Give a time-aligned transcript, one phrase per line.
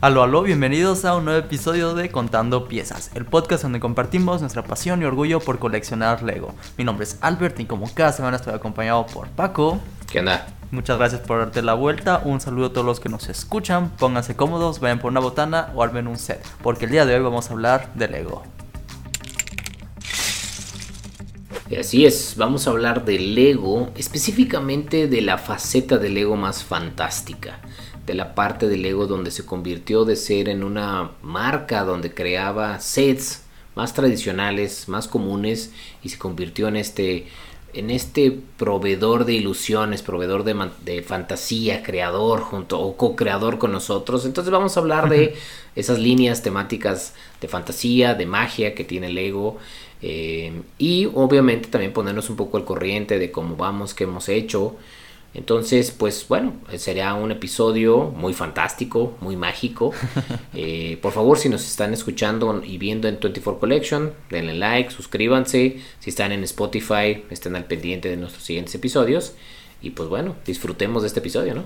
[0.00, 4.62] Aló, aló, bienvenidos a un nuevo episodio de Contando Piezas, el podcast donde compartimos nuestra
[4.62, 6.54] pasión y orgullo por coleccionar Lego.
[6.76, 9.80] Mi nombre es Albert y como cada semana estoy acompañado por Paco.
[10.08, 10.46] ¿Qué onda?
[10.70, 14.36] Muchas gracias por darte la vuelta, un saludo a todos los que nos escuchan, pónganse
[14.36, 17.50] cómodos, vayan por una botana o armen un set, porque el día de hoy vamos
[17.50, 18.44] a hablar de Lego.
[21.68, 26.62] Y así es, vamos a hablar de Lego, específicamente de la faceta de Lego más
[26.62, 27.58] fantástica
[28.08, 32.80] de la parte del Lego donde se convirtió de ser en una marca donde creaba
[32.80, 33.44] sets
[33.76, 37.26] más tradicionales, más comunes y se convirtió en este
[37.74, 44.24] en este proveedor de ilusiones, proveedor de, de fantasía, creador junto o co-creador con nosotros.
[44.24, 45.34] Entonces vamos a hablar de
[45.76, 49.58] esas líneas temáticas de fantasía, de magia que tiene Lego
[50.00, 54.76] eh, y obviamente también ponernos un poco al corriente de cómo vamos, qué hemos hecho.
[55.38, 59.92] Entonces, pues bueno, sería un episodio muy fantástico, muy mágico.
[60.54, 65.80] Eh, por favor, si nos están escuchando y viendo en 24 Collection, denle like, suscríbanse.
[66.00, 69.34] Si están en Spotify, estén al pendiente de nuestros siguientes episodios.
[69.80, 71.62] Y pues bueno, disfrutemos de este episodio, ¿no?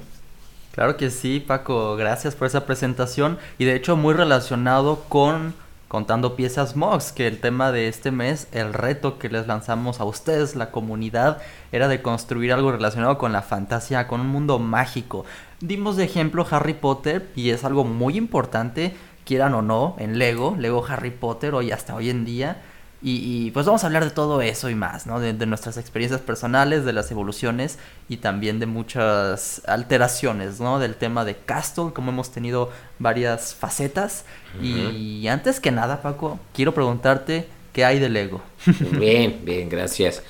[0.73, 3.39] Claro que sí, Paco, gracias por esa presentación.
[3.59, 5.55] Y de hecho, muy relacionado con
[5.93, 10.07] contando piezas MOX, que el tema de este mes, el reto que les lanzamos a
[10.07, 15.27] ustedes, la comunidad, era de construir algo relacionado con la fantasía, con un mundo mágico.
[15.61, 18.95] Dimos de ejemplo Harry Potter y es algo muy importante,
[19.27, 22.63] quieran o no, en Lego, Lego Harry Potter, hoy hasta hoy en día
[23.05, 25.19] y, pues vamos a hablar de todo eso y más, ¿no?
[25.19, 27.79] De, nuestras experiencias personales, de las evoluciones
[28.09, 30.79] y también de muchas alteraciones, ¿no?
[30.79, 34.25] Del tema de Castle, como hemos tenido varias facetas.
[34.63, 38.41] Y antes que nada, Paco, quiero preguntarte qué hay de Lego.
[38.93, 40.23] Bien, bien, gracias.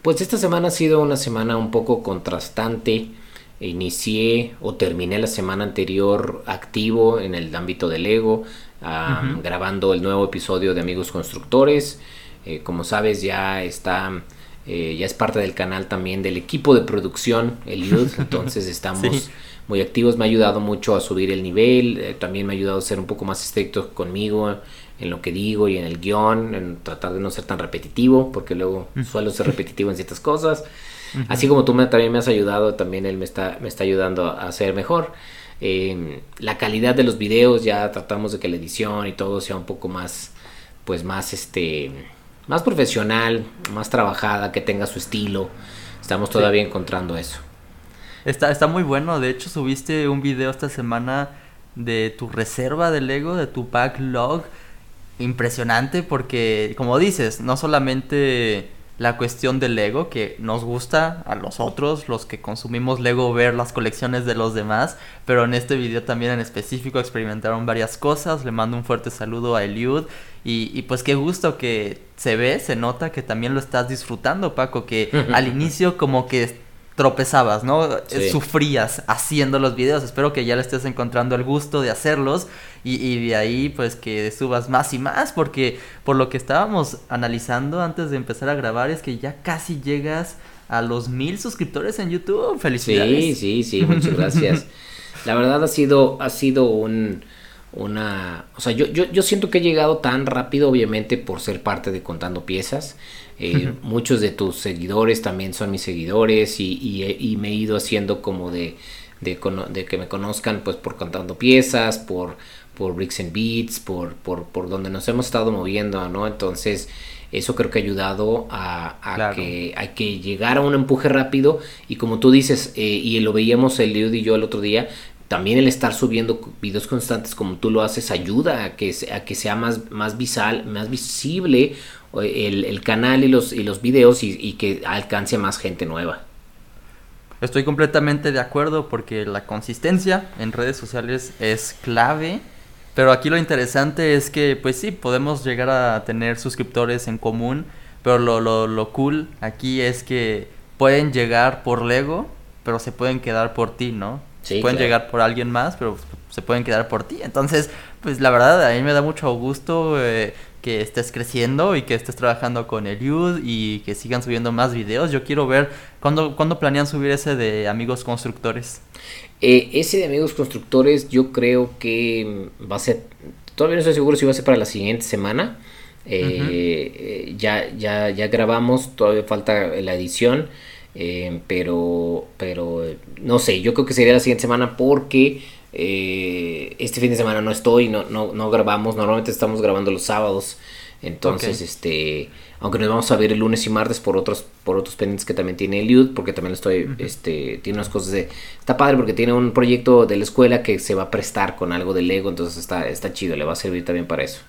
[0.00, 3.08] Pues esta semana ha sido una semana un poco contrastante.
[3.60, 7.88] Inicié o terminé la semana anterior activo en el ámbito
[8.80, 12.00] grabando el nuevo episodio de Amigos Constructores.
[12.46, 14.22] Eh, como sabes, ya está,
[14.66, 18.12] eh, ya es parte del canal también del equipo de producción, el youth.
[18.18, 19.30] Entonces estamos
[19.66, 20.16] muy activos.
[20.16, 21.98] Me ha ayudado mucho a subir el nivel.
[21.98, 24.58] Eh, también me ha ayudado a ser un poco más estricto conmigo
[25.00, 28.30] en lo que digo y en el guion, en tratar de no ser tan repetitivo,
[28.30, 30.64] porque luego suelo ser repetitivo en ciertas cosas.
[31.28, 34.30] Así como tú me, también me has ayudado, también él me está, me está ayudando
[34.30, 35.12] a ser mejor.
[35.60, 39.56] Em, la calidad de los videos ya tratamos de que la edición y todo sea
[39.56, 40.32] un poco más,
[40.84, 41.92] pues más este,
[42.46, 45.48] más profesional, más trabajada, que tenga su estilo.
[46.00, 47.38] Estamos todavía encontrando eso.
[48.24, 49.20] Está, está muy bueno.
[49.20, 51.30] De hecho, subiste un video esta semana
[51.74, 54.44] de tu reserva de Lego, de tu backlog.
[55.18, 58.68] Impresionante porque, como dices, no solamente
[58.98, 63.54] la cuestión del Lego, que nos gusta a los otros, los que consumimos Lego, ver
[63.54, 68.44] las colecciones de los demás, pero en este video también en específico experimentaron varias cosas,
[68.44, 70.04] le mando un fuerte saludo a Eliud
[70.44, 74.54] y, y pues qué gusto que se ve, se nota que también lo estás disfrutando,
[74.54, 76.62] Paco, que al inicio como que
[76.96, 77.88] tropezabas, ¿no?
[78.30, 80.04] Sufrías haciendo los videos.
[80.04, 82.46] Espero que ya le estés encontrando el gusto de hacerlos
[82.84, 86.98] y, y, de ahí pues que subas más y más porque por lo que estábamos
[87.08, 90.36] analizando antes de empezar a grabar es que ya casi llegas
[90.68, 92.60] a los mil suscriptores en YouTube.
[92.60, 93.38] Felicidades.
[93.38, 94.66] Sí, sí, sí, muchas gracias.
[95.24, 97.24] La verdad ha sido, ha sido un,
[97.72, 101.62] una, o sea, yo, yo, yo siento que he llegado tan rápido obviamente por ser
[101.62, 102.96] parte de Contando Piezas.
[103.38, 108.50] Eh, muchos de tus seguidores también son mis seguidores y, me he ido haciendo como
[108.50, 108.76] de,
[109.20, 112.36] de, que me conozcan pues por contando piezas, por,
[112.76, 116.26] por Bricks and Beats, por, por, por donde nos hemos estado moviendo, ¿no?
[116.26, 116.88] Entonces
[117.34, 121.58] eso creo que ha ayudado a, que, hay que llegar a un empuje rápido
[121.88, 124.88] y como tú dices, eh, y lo veíamos el Liud y yo el otro día,
[125.34, 129.34] también el estar subiendo videos constantes como tú lo haces ayuda a que, a que
[129.34, 131.74] sea más, más, visual, más visible
[132.12, 136.22] el, canal y los, y los videos y, que alcance a más gente nueva.
[137.40, 142.40] Estoy completamente de acuerdo porque la consistencia en redes sociales es clave.
[142.94, 147.66] Pero aquí lo interesante es que, pues sí, podemos llegar a tener suscriptores en común.
[148.04, 150.46] Pero lo, lo, lo cool aquí es que
[150.78, 152.28] pueden llegar por Lego,
[152.62, 154.20] pero se pueden quedar por ti, ¿no?
[154.60, 155.96] Pueden llegar por alguien más, pero
[156.30, 157.18] se pueden quedar por ti.
[157.22, 157.70] Entonces,
[158.00, 161.94] pues la verdad, a mí me da mucho gusto eh, que estés creciendo y que
[161.94, 165.12] estés trabajando con el Youth y que sigan subiendo más videos.
[165.12, 165.70] Yo quiero ver
[166.00, 168.80] cuándo, cuándo planean subir ese de amigos constructores.
[169.40, 173.02] Eh, ese de amigos constructores yo creo que va a ser,
[173.54, 175.58] todavía no estoy seguro si va a ser para la siguiente semana.
[176.06, 180.48] Eh, ya, ya, ya grabamos, todavía falta la edición.
[180.94, 182.82] Eh, pero, pero
[183.20, 185.42] no sé, yo creo que sería la siguiente semana porque
[185.72, 190.02] eh, este fin de semana no estoy, no, no, no grabamos, normalmente estamos grabando los
[190.02, 190.58] sábados.
[191.02, 192.30] Entonces, este,
[192.60, 195.34] aunque nos vamos a ver el lunes y martes por otros, por otros pendientes que
[195.34, 199.34] también tiene Eliud, porque también estoy, este, tiene unas cosas de, está padre porque tiene
[199.34, 202.56] un proyecto de la escuela que se va a prestar con algo de Lego, entonces
[202.56, 204.40] está, está chido, le va a servir también para eso.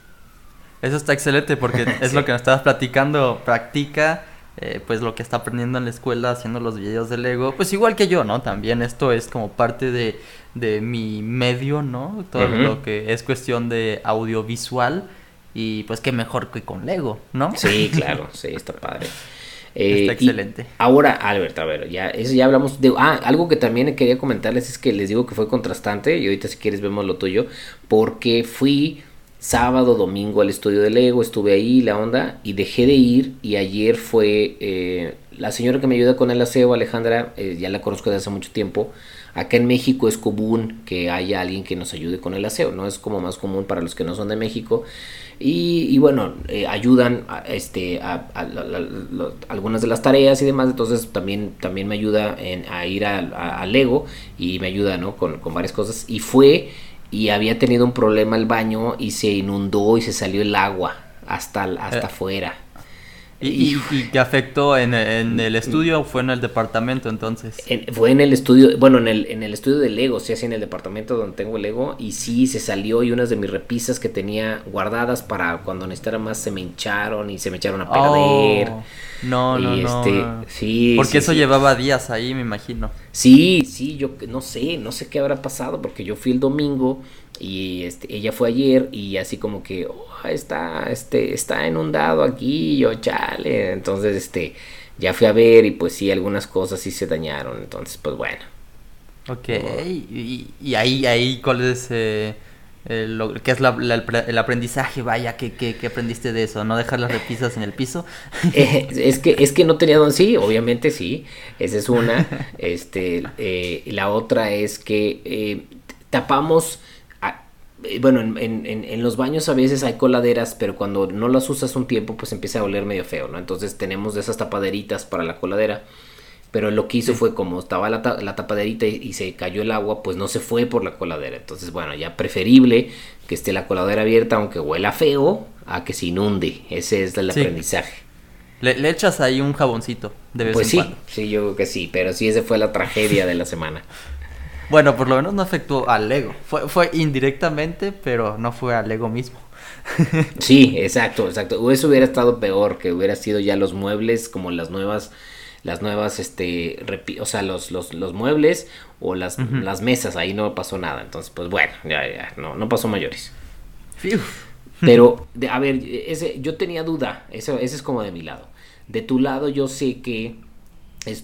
[0.81, 4.23] Eso está excelente porque es lo que nos estabas platicando, practica
[4.57, 7.73] eh, pues lo que está aprendiendo en la escuela haciendo los videos de Lego, pues
[7.73, 8.41] igual que yo, ¿no?
[8.41, 10.19] También esto es como parte de,
[10.53, 12.25] de mi medio, ¿no?
[12.31, 15.09] Todo lo que es cuestión de audiovisual
[15.53, 17.51] y pues qué mejor que con Lego, ¿no?
[17.55, 19.07] Sí, claro, sí, está padre.
[19.75, 20.65] está eh, excelente.
[20.77, 22.93] Ahora, Albert, a ver, ya, eso ya hablamos de...
[22.97, 26.47] Ah, algo que también quería comentarles es que les digo que fue contrastante y ahorita
[26.47, 27.47] si quieres vemos lo tuyo,
[27.89, 29.03] porque fui
[29.45, 33.33] sábado, domingo al estudio de Lego, estuve ahí, la onda, y dejé de ir.
[33.43, 37.69] Y ayer fue eh, la señora que me ayuda con el aseo, Alejandra, eh, ya
[37.69, 38.89] la conozco desde hace mucho tiempo.
[39.35, 42.87] Acá en México es común que haya alguien que nos ayude con el aseo, ¿no?
[42.87, 44.83] Es como más común para los que no son de México.
[45.37, 48.29] Y, bueno, eh, ayudan a, este, a,
[49.49, 50.69] algunas de las tareas y demás.
[50.69, 54.05] Entonces también, también me ayuda en, a ir a, Lego
[54.39, 55.17] y me ayuda, ¿no?
[55.17, 56.05] Con, con varias cosas.
[56.07, 56.69] Y fue
[57.11, 60.95] y había tenido un problema el baño y se inundó y se salió el agua
[61.27, 62.64] hasta, hasta eh, afuera.
[63.41, 63.77] ¿Y,
[64.11, 67.57] qué afectó en, el estudio o fue en el departamento entonces?
[67.91, 70.53] fue en el estudio, bueno, en el, en el estudio de Lego, sí, así en
[70.53, 73.99] el departamento donde tengo el Lego, y sí, se salió y unas de mis repisas
[73.99, 77.91] que tenía guardadas para cuando necesitara más se me hincharon y se me echaron a
[77.91, 78.69] perder.
[78.69, 78.83] Oh,
[79.23, 80.45] no, no, este, no.
[80.47, 80.93] Sí.
[80.95, 82.89] Porque eso llevaba días ahí, me imagino.
[83.11, 87.01] Sí, sí, yo no sé, no sé qué habrá pasado, porque yo fui el domingo
[87.39, 92.77] y este, ella fue ayer y así como que oh, está, este, está inundado aquí,
[92.77, 93.71] yo chale.
[93.71, 94.53] Entonces, este,
[94.97, 97.57] ya fui a ver y pues sí, algunas cosas sí se dañaron.
[97.57, 98.43] Entonces, pues bueno.
[99.27, 102.35] Ok, y, y, ahí, ahí, ¿cuál es eh,
[102.85, 105.01] lo, qué es el aprendizaje?
[105.01, 106.63] Vaya, ¿qué, ¿qué, qué, aprendiste de eso?
[106.63, 108.05] ¿No dejar las repisas en el piso?
[108.53, 111.25] Eh, es, que, es que no tenía don sí, obviamente sí,
[111.57, 112.27] esa es una.
[112.59, 115.63] este, eh, la otra es que eh,
[116.11, 116.94] tapamos eh,
[117.99, 122.15] bueno, en, los baños a veces hay coladeras, pero cuando no las usas un tiempo,
[122.15, 123.37] pues empieza a oler medio feo, ¿no?
[123.37, 125.83] Entonces tenemos de esas tapaderitas para la coladera.
[126.51, 130.15] Pero lo que hizo fue como estaba la, tapaderita y, se cayó el agua, pues
[130.15, 131.35] no se fue por la coladera.
[131.35, 132.91] Entonces, bueno, ya preferible
[133.27, 136.61] que esté la coladera abierta, aunque huela feo, a que se inunde.
[136.69, 138.05] Ese es el aprendizaje.
[138.61, 141.89] Le, echas ahí un jaboncito de vez pues en sí, sí, yo creo que sí,
[141.91, 143.83] pero sí, esa fue la tragedia de la semana.
[144.69, 146.33] Bueno, por lo menos no afectó al Lego.
[146.47, 149.39] Fue, fue indirectamente, pero no fue al Lego mismo.
[150.39, 151.71] sí, exacto, exacto.
[151.71, 155.11] Eso hubiera estado peor, que hubiera sido ya los muebles como las nuevas,
[155.63, 156.83] las nuevas, este,
[157.19, 158.67] o sea, los, los, los muebles
[158.99, 161.01] o las, las mesas, ahí no pasó nada.
[161.01, 163.31] Entonces, pues bueno, ya, ya, no, no pasó mayores.
[164.81, 168.47] Pero, a ver, ese, yo tenía duda, ese, ese es como de mi lado.
[168.87, 170.35] De tu lado yo sé que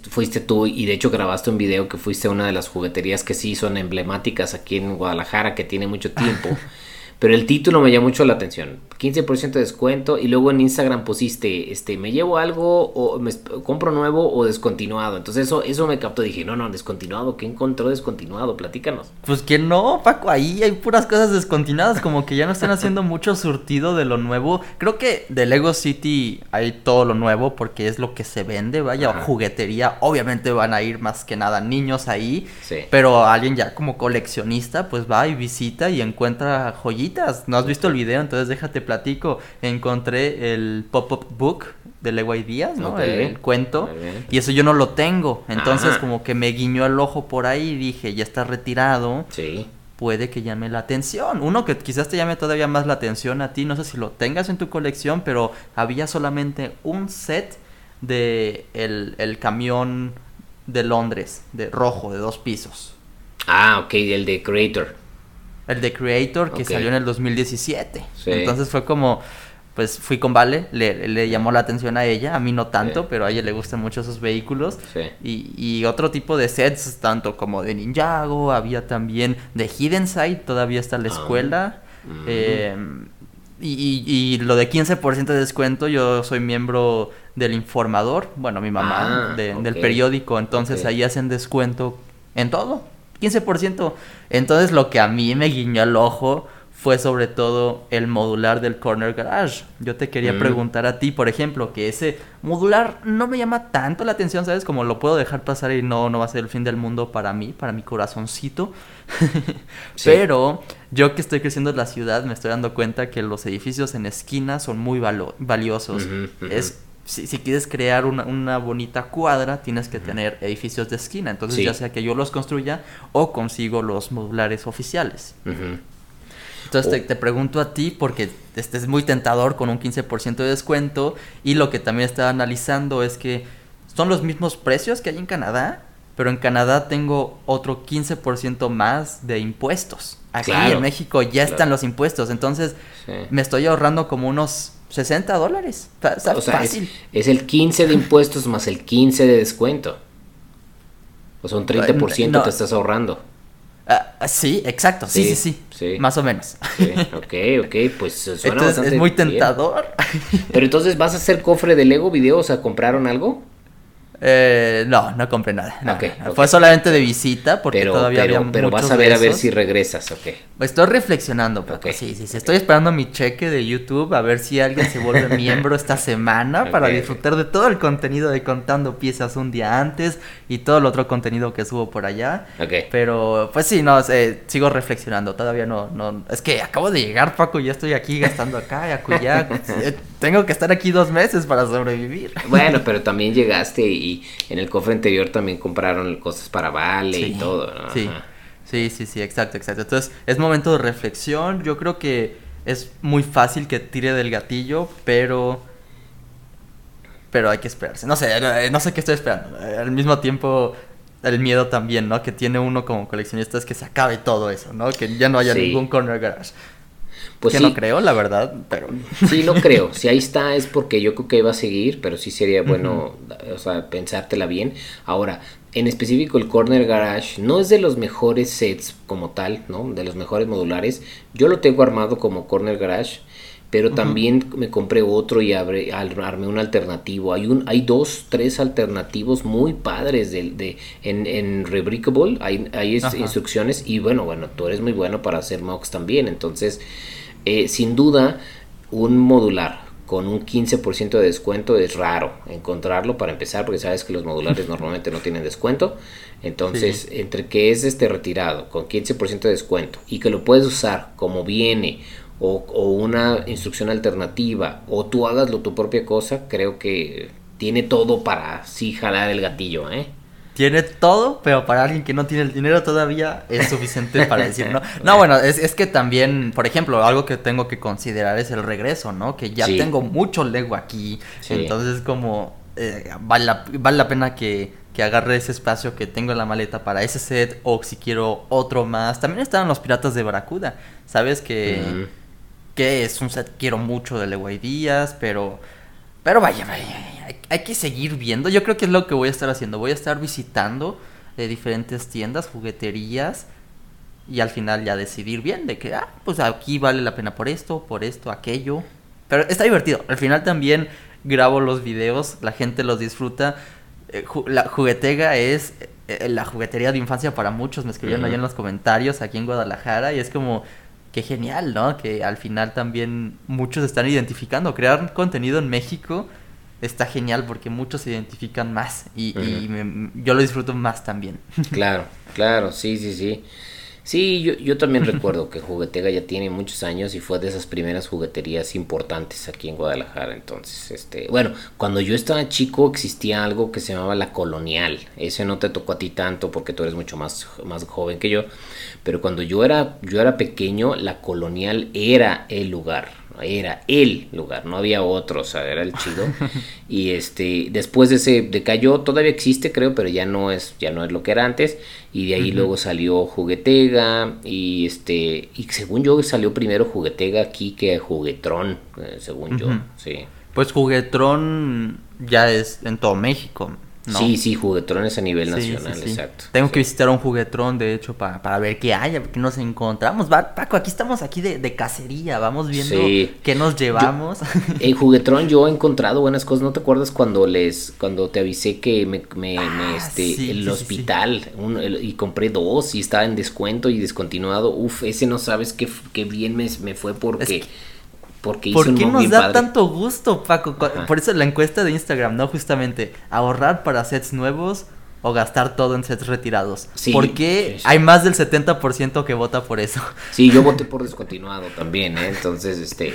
[0.09, 3.33] fuiste tú y de hecho grabaste un video que fuiste una de las jugueterías que
[3.33, 6.49] sí son emblemáticas aquí en Guadalajara que tiene mucho tiempo
[7.21, 8.79] Pero el título me llamó mucho la atención.
[8.99, 13.31] 15% de descuento y luego en Instagram pusiste, este, me llevo algo o me
[13.63, 15.17] compro nuevo o descontinuado.
[15.17, 16.23] Entonces eso, eso me captó.
[16.23, 17.37] Dije, no, no, descontinuado.
[17.37, 18.57] ¿Qué encontró descontinuado?
[18.57, 19.11] Platícanos.
[19.23, 22.01] Pues que no, Paco, ahí hay puras cosas descontinuadas.
[22.01, 24.61] Como que ya no están haciendo mucho surtido de lo nuevo.
[24.79, 28.81] Creo que de Lego City hay todo lo nuevo porque es lo que se vende.
[28.81, 29.97] Vaya, juguetería.
[29.99, 32.47] Obviamente van a ir más que nada niños ahí.
[32.63, 32.77] Sí.
[32.89, 37.10] Pero alguien ya como coleccionista, pues va y visita y encuentra joyitas
[37.47, 38.21] ¿No has visto el video?
[38.21, 39.39] Entonces déjate platico.
[39.61, 41.65] Encontré el pop-up book
[42.01, 42.99] de Lego Ideas, ¿no?
[42.99, 43.89] El, cuento.
[44.29, 45.43] Y eso yo no lo tengo.
[45.47, 49.25] Entonces como que me guiñó el ojo por ahí y dije, ya está retirado.
[49.29, 49.67] Sí.
[49.97, 51.43] Puede que llame la atención.
[51.43, 53.65] Uno que quizás te llame todavía más la atención a ti.
[53.65, 57.57] No sé si lo tengas en tu colección, pero había solamente un set
[58.01, 60.13] de el, el camión
[60.65, 62.95] de Londres, de rojo, de dos pisos.
[63.47, 65.00] Ah, ok, el de Creator.
[65.71, 68.03] El de Creator, que salió en el 2017.
[68.25, 69.21] Entonces fue como,
[69.75, 73.25] pues fui con Vale, le, llamó la atención a ella, a mí no tanto, pero
[73.25, 74.77] a ella le gustan mucho esos vehículos.
[75.23, 80.41] Y, y, otro tipo de sets, tanto como de Ninjago, había también de Hidden Side,
[80.45, 81.13] todavía está la ah.
[81.13, 81.81] escuela.
[82.27, 82.75] Eh,
[83.61, 89.33] y, y, lo de 15% de descuento, yo soy miembro del informador, bueno, mi mamá,
[89.33, 91.97] ah, del periódico, entonces ahí hacen descuento
[92.35, 92.90] en todo.
[93.21, 93.93] 15%.
[94.29, 98.79] Entonces lo que a mí me guiñó el ojo fue sobre todo el modular del
[98.79, 99.65] Corner Garage.
[99.81, 100.39] Yo te quería Mm.
[100.39, 104.65] preguntar a ti, por ejemplo, que ese modular no me llama tanto la atención, ¿sabes?
[104.65, 107.11] Como lo puedo dejar pasar y no, no va a ser el fin del mundo
[107.11, 108.73] para mí, para mi corazoncito.
[109.95, 110.09] Sí.
[110.09, 113.93] Pero yo que estoy creciendo en la ciudad me estoy dando cuenta que los edificios
[113.93, 114.99] en esquina son muy
[115.39, 116.07] valiosos.
[116.49, 121.31] Es si, si quieres crear una, una bonita cuadra, tienes que tener edificios de esquina.
[121.31, 121.63] Entonces, Sí.
[121.65, 125.33] ya sea que yo los construya o consigo los modulares oficiales.
[125.45, 127.07] Entonces, te, Oh.
[127.07, 131.15] te pregunto a ti porque este es muy tentador con un 15% de descuento.
[131.43, 133.45] Y lo que también estaba analizando es que
[133.93, 135.83] son los mismos precios que hay en Canadá,
[136.15, 140.17] pero en Canadá tengo otro 15% más de impuestos.
[140.33, 142.29] Aquí Claro, en México ya están los impuestos.
[142.29, 143.11] Entonces, Sí.
[143.31, 145.89] me estoy ahorrando como unos 60 dólares.
[145.95, 146.89] Está, está O sea, es, fácil.
[147.13, 149.97] es el 15 de impuestos más el 15 de descuento.
[151.41, 152.43] O sea, un 30% No.
[152.43, 153.19] te estás ahorrando.
[153.87, 155.07] Ah, ah, sí, exacto.
[155.07, 155.93] Sí, sí, Sí, sí.
[155.93, 155.99] sí.
[155.99, 156.55] Más o menos.
[156.77, 159.29] Sí, ok, ok, pues suena Entonces, bastante es muy bien.
[159.29, 159.87] tentador.
[160.51, 162.37] Pero entonces, ¿vas a hacer cofre de Lego video?
[162.37, 163.41] O sea, ¿compraron algo?
[164.23, 165.79] Eh, no, no compré nada.
[165.81, 166.35] no, no.
[166.35, 169.17] Fue solamente de visita porque Pero, todavía pero, había pero muchos vas a ver a
[169.17, 170.27] ver si regresas, ok.
[170.59, 171.89] Estoy reflexionando, Paco.
[171.89, 171.95] Ok.
[171.95, 172.37] Sí, sí, sí.
[172.37, 176.69] Estoy esperando mi cheque de YouTube a ver si alguien se vuelve miembro esta semana
[176.69, 180.85] para disfrutar de todo el contenido de Contando Piezas un día antes y todo el
[180.85, 182.45] otro contenido que subo por allá.
[182.91, 185.33] Pero, pues sí, no, eh, sigo reflexionando.
[185.33, 186.23] Todavía no, no.
[186.29, 189.49] Es que acabo de llegar, Paco, y ya estoy aquí gastando acá y acullá.
[189.81, 192.33] Eh, Tengo que estar aquí dos meses para sobrevivir.
[192.47, 194.10] Bueno, pero también llegaste y
[194.49, 197.93] en el cofre anterior también compraron cosas para Vale y todo, ¿no?
[197.93, 198.09] Sí,
[198.65, 199.81] sí, sí, sí, exacto, exacto.
[199.83, 201.63] Entonces, es momento de reflexión.
[201.63, 205.61] Yo creo que es muy fácil que tire del gatillo, pero.
[207.31, 208.05] Pero hay que esperarse.
[208.07, 209.57] No sé, eh, no sé qué estoy esperando.
[209.61, 210.75] Eh, Al mismo tiempo,
[211.23, 212.21] el miedo también, ¿no?
[212.21, 214.91] Que tiene uno como coleccionista es que se acabe todo eso, ¿no?
[214.91, 215.61] Que ya no haya Sí.
[215.67, 216.51] ningún corner garage.
[217.41, 218.87] Pues que sí, no creo, la verdad, pero.
[219.29, 219.93] Sí, no creo.
[219.93, 223.15] Si ahí está es porque yo creo que va a seguir, pero sí sería bueno,
[223.53, 224.73] o sea, pensártela bien.
[225.05, 225.41] Ahora,
[225.73, 229.91] en específico el Corner Garage no es de los mejores sets como tal, ¿no?
[229.93, 231.01] De los mejores modulares.
[231.33, 233.21] Yo lo tengo armado como Corner Garage,
[233.69, 237.33] pero también me compré otro y abre- armé un alternativo.
[237.33, 242.37] Hay un, hay dos, tres alternativos muy padres de, de- en, en Rebrickable.
[242.41, 246.27] Hay, hay instrucciones y bueno, bueno, tú eres muy bueno para hacer mocks también.
[246.27, 246.81] Entonces,
[247.45, 248.39] eh, sin duda,
[248.91, 254.11] un modular con un 15% de descuento es raro encontrarlo para empezar, porque sabes que
[254.11, 255.95] los modulares normalmente no tienen descuento.
[256.43, 261.13] Entonces, entre que es este retirado con 15% de descuento y que lo puedes usar
[261.15, 262.01] como viene
[262.39, 267.83] o, o una instrucción alternativa o tú hagas lo tu propia cosa, creo que tiene
[267.83, 270.07] todo para sí jalar el gatillo, ¿eh?
[270.61, 274.69] Tiene todo, pero para alguien que no tiene el dinero todavía es suficiente para decir,
[274.69, 274.79] ¿no?
[275.03, 278.61] No, bueno, es, es que también, por ejemplo, algo que tengo que considerar es el
[278.61, 279.35] regreso, ¿no?
[279.37, 279.77] Que ya Sí.
[279.77, 281.55] tengo mucho Lego aquí, Sí.
[281.55, 286.31] entonces como eh, vale, la, vale la pena que, que agarre ese espacio que tengo
[286.31, 289.19] en la maleta para ese set o si quiero otro más.
[289.19, 290.75] También estaban los Piratas de Barracuda,
[291.07, 291.41] ¿sabes?
[291.41, 292.07] Que,
[292.75, 295.59] que es un set que quiero mucho de Lego Díaz, pero...
[296.23, 297.20] Pero vaya, vaya, hay,
[297.51, 298.49] hay que seguir viendo.
[298.49, 299.77] Yo creo que es lo que voy a estar haciendo.
[299.77, 300.99] Voy a estar visitando
[301.37, 303.45] eh, diferentes tiendas, jugueterías
[304.29, 307.49] y al final ya decidir bien de que, ah, pues aquí vale la pena por
[307.49, 308.83] esto, por esto, aquello.
[309.27, 310.03] Pero está divertido.
[310.07, 310.87] Al final también
[311.23, 313.57] grabo los videos, la gente los disfruta.
[314.09, 315.73] Eh, ju- la juguetega es
[316.07, 317.83] eh, la juguetería de infancia para muchos.
[317.85, 318.27] Me escribieron Ujú.
[318.27, 320.63] allá en los comentarios aquí en Guadalajara y es como
[321.11, 321.97] qué genial, ¿no?
[321.97, 324.73] Que al final también muchos están identificando.
[324.73, 326.27] Crear contenido en México
[326.81, 331.39] está genial porque muchos se identifican más y, me- yo lo disfruto más también.
[331.71, 333.43] Claro, claro, sí, sí, sí.
[334.03, 337.67] Sí, yo, yo también recuerdo que Juguetega ya tiene muchos años y fue de esas
[337.67, 340.33] primeras jugueterías importantes aquí en Guadalajara.
[340.33, 344.99] Entonces, este, bueno, cuando yo estaba chico existía algo que se llamaba la colonial.
[345.17, 348.29] Ese no te tocó a ti tanto porque tú eres mucho más, más joven que
[348.29, 348.45] yo.
[349.03, 353.20] Pero cuando yo era, yo era pequeño, la colonial era el lugar.
[353.43, 356.25] Era el lugar, no había otro, o sea, era el chido.
[356.89, 361.03] y este, después de ese decayó, todavía existe, creo, pero ya no es, ya no
[361.03, 361.77] es lo que era antes.
[362.13, 364.35] Y de ahí luego salió Juguetega.
[364.43, 369.67] Y este, y según yo salió primero Juguetega aquí que Juguetrón, eh, según yo,
[369.97, 370.25] sí.
[370.53, 373.71] Pues Juguetrón ya es en todo México.
[374.07, 376.45] Sí, sí, juguetrones a nivel nacional, exacto.
[376.51, 380.31] Tengo que visitar un juguetrón, de hecho, para, para ver qué hay, qué nos encontramos.
[380.31, 382.95] Va, Paco, aquí estamos aquí de, cacería, vamos viendo
[383.43, 384.39] qué nos llevamos.
[384.79, 386.63] en juguetrón yo he encontrado buenas cosas.
[386.63, 391.51] ¿No te acuerdas cuando les, cuando te avisé que me, me, ah, este, el hospital
[392.01, 394.73] y compré dos y estaba en descuento y descontinuado?
[394.73, 397.63] Uf, ese no sabes qué, qué bien me, me fue porque...
[398.41, 400.75] Porque ¿Por qué nos da tanto gusto, Paco?
[401.07, 402.47] Por eso la encuesta de Instagram, ¿no?
[402.47, 404.85] Justamente, ahorrar para sets nuevos
[405.21, 406.89] o gastar todo en sets retirados.
[406.95, 410.01] Sí, Porque hay más del 70% que vota por eso.
[410.31, 412.29] Sí, yo voté por descontinuado también, ¿eh?
[412.29, 413.13] Entonces, este,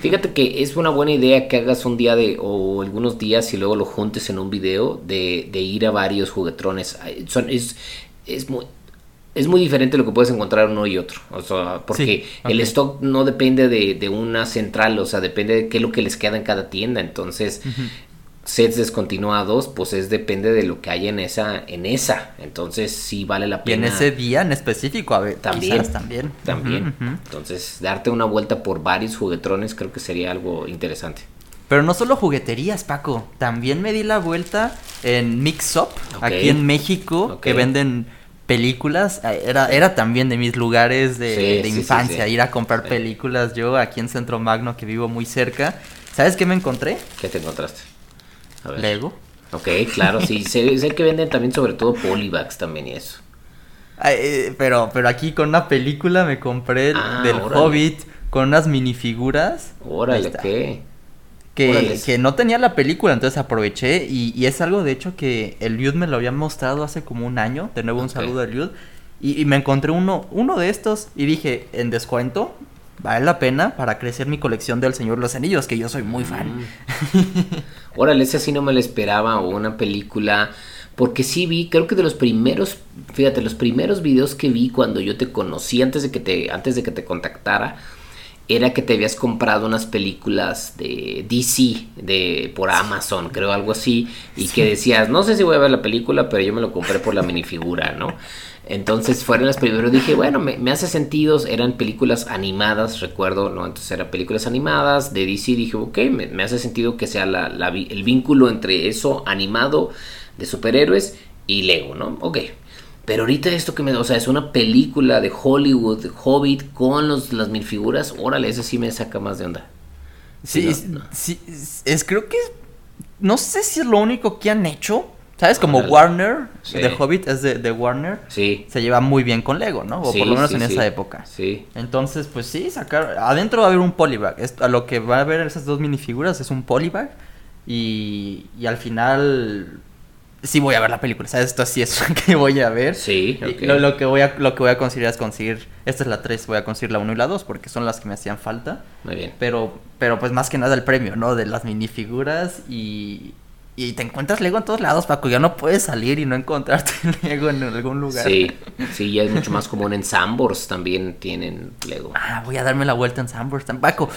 [0.00, 3.56] fíjate que es una buena idea que hagas un día de, o algunos días y
[3.56, 6.98] luego lo juntes en un video de, de ir a varios juguetrones.
[7.26, 7.76] Son, es,
[8.26, 8.64] es muy,
[9.34, 11.20] es muy diferente lo que puedes encontrar uno y otro.
[11.30, 15.78] O sea, porque el stock no depende de, una central, o sea, depende de qué
[15.78, 17.00] es lo que les queda en cada tienda.
[17.00, 17.62] Entonces,
[18.44, 22.32] sets descontinuados, pues es depende de lo que hay en esa, en esa.
[22.38, 23.86] Entonces, sí vale la pena.
[23.86, 25.90] Y en ese día en específico, a ver, también.
[25.90, 26.32] También.
[26.44, 26.94] También.
[27.00, 31.22] Entonces, darte una vuelta por varios juguetrones creo que sería algo interesante.
[31.68, 33.26] Pero no solo jugueterías, Paco.
[33.38, 35.88] También me di la vuelta en Mix Up,
[36.20, 38.08] aquí en México, que venden
[38.56, 43.54] películas, eh, era, era también de mis lugares de, infancia, ir a comprar películas.
[43.54, 45.74] Yo aquí en Centro Magno, que vivo muy cerca,
[46.14, 46.98] ¿sabes qué me encontré?
[47.20, 47.80] ¿Qué te encontraste?
[48.76, 49.12] Lego.
[49.52, 53.20] Ok, claro, sí, sé, que venden también sobre todo polybags también y eso.
[54.04, 59.72] Eh, pero, pero aquí con una película me compré ah, del Hobbit con unas minifiguras.
[59.84, 60.82] Órale, ¿qué?
[61.54, 65.94] Que, no tenía la película, entonces aproveché y, es algo de hecho que el Liud
[65.94, 68.68] me lo había mostrado hace como un año, de nuevo un saludo al Liud,
[69.20, 72.54] y, me encontré uno, uno de estos y dije, en descuento,
[73.02, 76.24] vale la pena para crecer mi colección del Señor los Anillos, que yo soy muy
[76.24, 76.58] fan.
[76.58, 77.44] Mm.
[77.96, 80.50] Órale, ese sí no me lo esperaba, o una película...
[80.94, 82.76] Porque sí vi, creo que de los primeros,
[83.14, 86.74] fíjate, los primeros videos que vi cuando yo te conocí, antes de que te, antes
[86.74, 87.78] de que te contactara,
[88.48, 94.08] era que te habías comprado unas películas de DC de por Amazon, creo algo así,
[94.36, 96.72] y que decías, no sé si voy a ver la película, pero yo me lo
[96.72, 98.14] compré por la minifigura, ¿no?
[98.66, 103.66] Entonces fueron las primeras, dije, bueno, me, hace sentido, eran películas animadas, recuerdo, ¿no?
[103.66, 108.02] Entonces eran películas animadas de DC, dije, ok, me, hace sentido que sea la, el
[108.04, 109.90] vínculo entre eso animado
[110.38, 112.18] de superhéroes y Lego, ¿no?
[112.20, 112.38] Ok,
[113.04, 113.94] pero ahorita esto que me...
[113.96, 118.14] O sea, es una película de Hollywood, Hobbit, con los, las mil figuras.
[118.18, 119.66] Órale, eso sí me saca más de onda.
[120.44, 120.72] Sí,
[121.10, 121.38] sí,
[121.84, 122.36] es, creo que...
[123.18, 125.06] No sé si es lo único que han hecho.
[125.36, 125.58] ¿Sabes?
[125.58, 128.20] Como Warner, de Hobbit es de, Warner.
[128.28, 128.66] Sí.
[128.68, 130.00] Se lleva muy bien con Lego, ¿no?
[130.00, 131.26] O por lo menos en esa época.
[131.26, 131.66] Sí.
[131.74, 133.16] Entonces, pues sí, sacar...
[133.18, 134.36] Adentro va a haber un polybag.
[134.60, 137.10] a lo que va a haber esas dos minifiguras es un polybag.
[137.66, 139.80] Y, y al final
[140.42, 141.46] sí voy a ver la película, ¿sabes?
[141.46, 142.94] Esto sí es lo que voy a ver.
[142.94, 146.22] Sí, lo, que voy a, lo que voy a conseguir es conseguir, esta es la
[146.22, 148.38] 3, voy a conseguir la 1 y la 2 porque son las que me hacían
[148.38, 148.84] falta.
[149.04, 149.32] Muy bien.
[149.38, 151.34] Pero, pero pues más que nada el premio, ¿no?
[151.34, 153.34] De las minifiguras y,
[153.76, 155.28] y te encuentras Lego en todos lados, Paco.
[155.28, 158.26] Ya no puedes salir y no encontrarte Lego en algún lugar.
[158.26, 158.50] Sí,
[158.92, 162.12] sí, ya es mucho más común en Sambors también tienen Lego.
[162.14, 163.64] Ah, voy a darme la vuelta en Sambors.
[163.80, 164.10] Paco,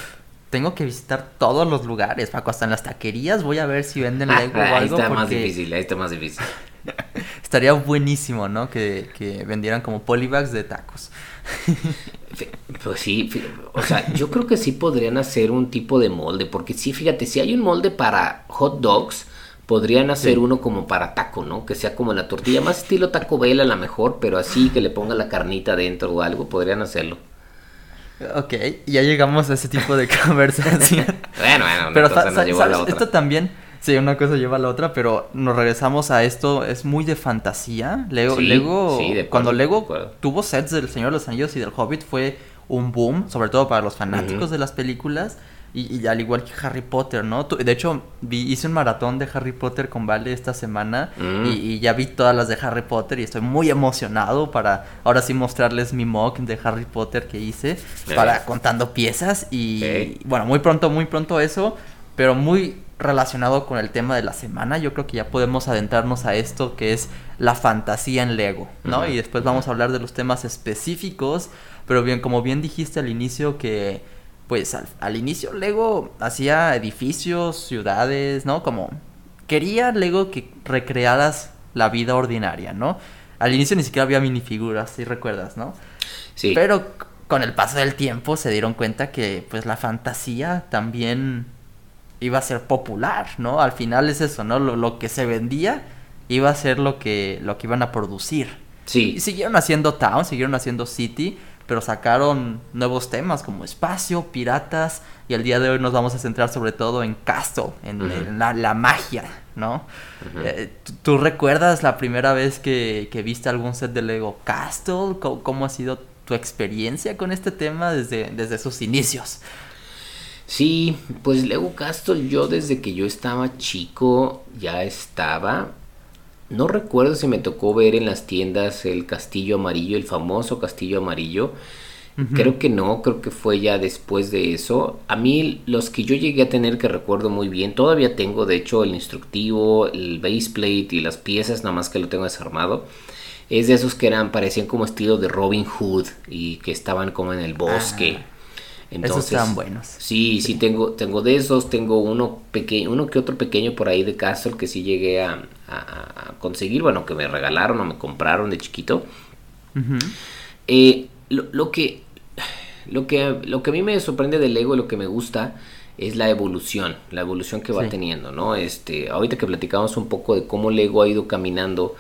[0.56, 4.00] tengo que visitar todos los lugares, Paco, hasta en las taquerías voy a ver si
[4.00, 4.76] venden Lego o algo.
[4.78, 6.46] Ahí está más difícil, ahí está más difícil.
[7.44, 8.70] Estaría buenísimo, ¿no?
[8.70, 11.12] Que, que vendieran como polybags de tacos.
[12.86, 13.30] Pues sí,
[13.74, 17.26] o sea, yo creo que sí podrían hacer un tipo de molde, porque sí, fíjate,
[17.26, 19.26] si hay un molde para hot dogs,
[19.66, 21.66] podrían hacer uno como para taco, ¿no?
[21.66, 24.80] Que sea como la tortilla, más estilo Taco Bell a lo mejor, pero así que
[24.80, 27.18] le ponga la carnita dentro o algo, podrían hacerlo.
[28.36, 28.54] Ok,
[28.86, 31.06] ya llegamos a ese tipo de conversación.
[31.38, 32.94] bueno, bueno, pero cosa lleva a la otra.
[32.94, 33.52] esto también,
[33.82, 37.16] sí, una cosa lleva a la otra, pero nos regresamos a esto, es muy de
[37.16, 38.08] fantasía.
[38.10, 39.00] Lego, Lego
[39.30, 39.88] cuando Lego
[40.22, 43.68] tuvo sets del Señor de los Anillos y del Hobbit fue un boom, sobre todo
[43.68, 45.38] para los fanáticos de las películas.
[45.78, 47.44] Y, al igual que Harry Potter, ¿no?
[47.44, 51.46] De hecho, vi, hice un maratón de Harry Potter con Vale esta semana mm.
[51.48, 55.34] y, ya vi todas las de Harry Potter y estoy muy emocionado para ahora sí
[55.34, 57.78] mostrarles mi mock de Harry Potter que hice
[58.16, 61.76] para contando piezas y bueno, muy pronto, muy pronto eso,
[62.16, 66.26] pero muy relacionado con el tema de la semana, yo creo que ya podemos adentrarnos
[66.26, 69.06] a esto que es la fantasía en Lego, ¿no?
[69.06, 71.50] Y después vamos a hablar de los temas específicos,
[71.86, 74.02] pero bien, como bien dijiste al inicio que
[74.48, 78.64] pues al, inicio Lego hacía edificios, ciudades, ¿no?
[78.64, 78.92] Como
[79.48, 82.98] quería Lego que recrearas la vida ordinaria, ¿no?
[83.40, 85.74] Al inicio ni siquiera había minifiguras, si recuerdas, ¿no?
[86.36, 86.54] Sí.
[86.54, 86.94] Pero
[87.28, 91.48] con el paso del tiempo se dieron cuenta que pues la fantasía también
[92.20, 93.62] iba a ser popular, ¿no?
[93.62, 94.60] Al final es eso, ¿no?
[94.60, 95.84] Lo, lo que se vendía
[96.28, 98.58] iba a ser lo que, lo que iban a producir.
[98.86, 99.14] Sí.
[99.16, 105.34] Y siguieron haciendo Town, siguieron haciendo City, pero sacaron nuevos temas como espacio, piratas, y
[105.34, 109.24] el día de hoy nos vamos a centrar sobre todo en Castle, en, la, magia,
[109.56, 109.86] ¿no?
[110.44, 115.18] Eh, ¿tú, recuerdas la primera vez que, viste algún set de Lego Castle?
[115.20, 119.40] ¿Cómo, ha sido tu experiencia con este tema desde, desde sus inicios?
[120.48, 125.72] Sí, pues Lego Castle yo desde que yo estaba chico ya estaba.
[126.50, 131.00] No recuerdo si me tocó ver en las tiendas el castillo amarillo, el famoso castillo
[131.00, 131.54] amarillo.
[132.34, 135.02] Creo que no, creo que fue ya después de eso.
[135.10, 138.56] A mí los que yo llegué a tener que recuerdo muy bien, todavía tengo de
[138.56, 142.86] hecho el instructivo, el baseplate y las piezas, nada más que lo tengo desarmado.
[143.50, 147.34] Es de esos que eran, parecían como estilo de Robin Hood y que estaban como
[147.34, 148.18] en el bosque.
[148.18, 148.26] Ah.
[148.92, 149.88] Entonces, esos están buenos.
[149.98, 154.04] Sí, sí, tengo, tengo de esos, tengo uno pequeño, uno que otro pequeño por ahí
[154.04, 155.44] de Castle que sí llegué a,
[156.46, 159.04] conseguir, bueno, que me regalaron o me compraron de chiquito.
[160.68, 162.04] Eh, lo, que
[162.86, 165.56] lo que, lo que a mí me sorprende del Lego y lo que me gusta
[165.98, 168.56] es la evolución, la evolución que va teniendo, ¿no?
[168.56, 171.96] Este, ahorita que platicamos un poco de cómo Lego ha ido caminando,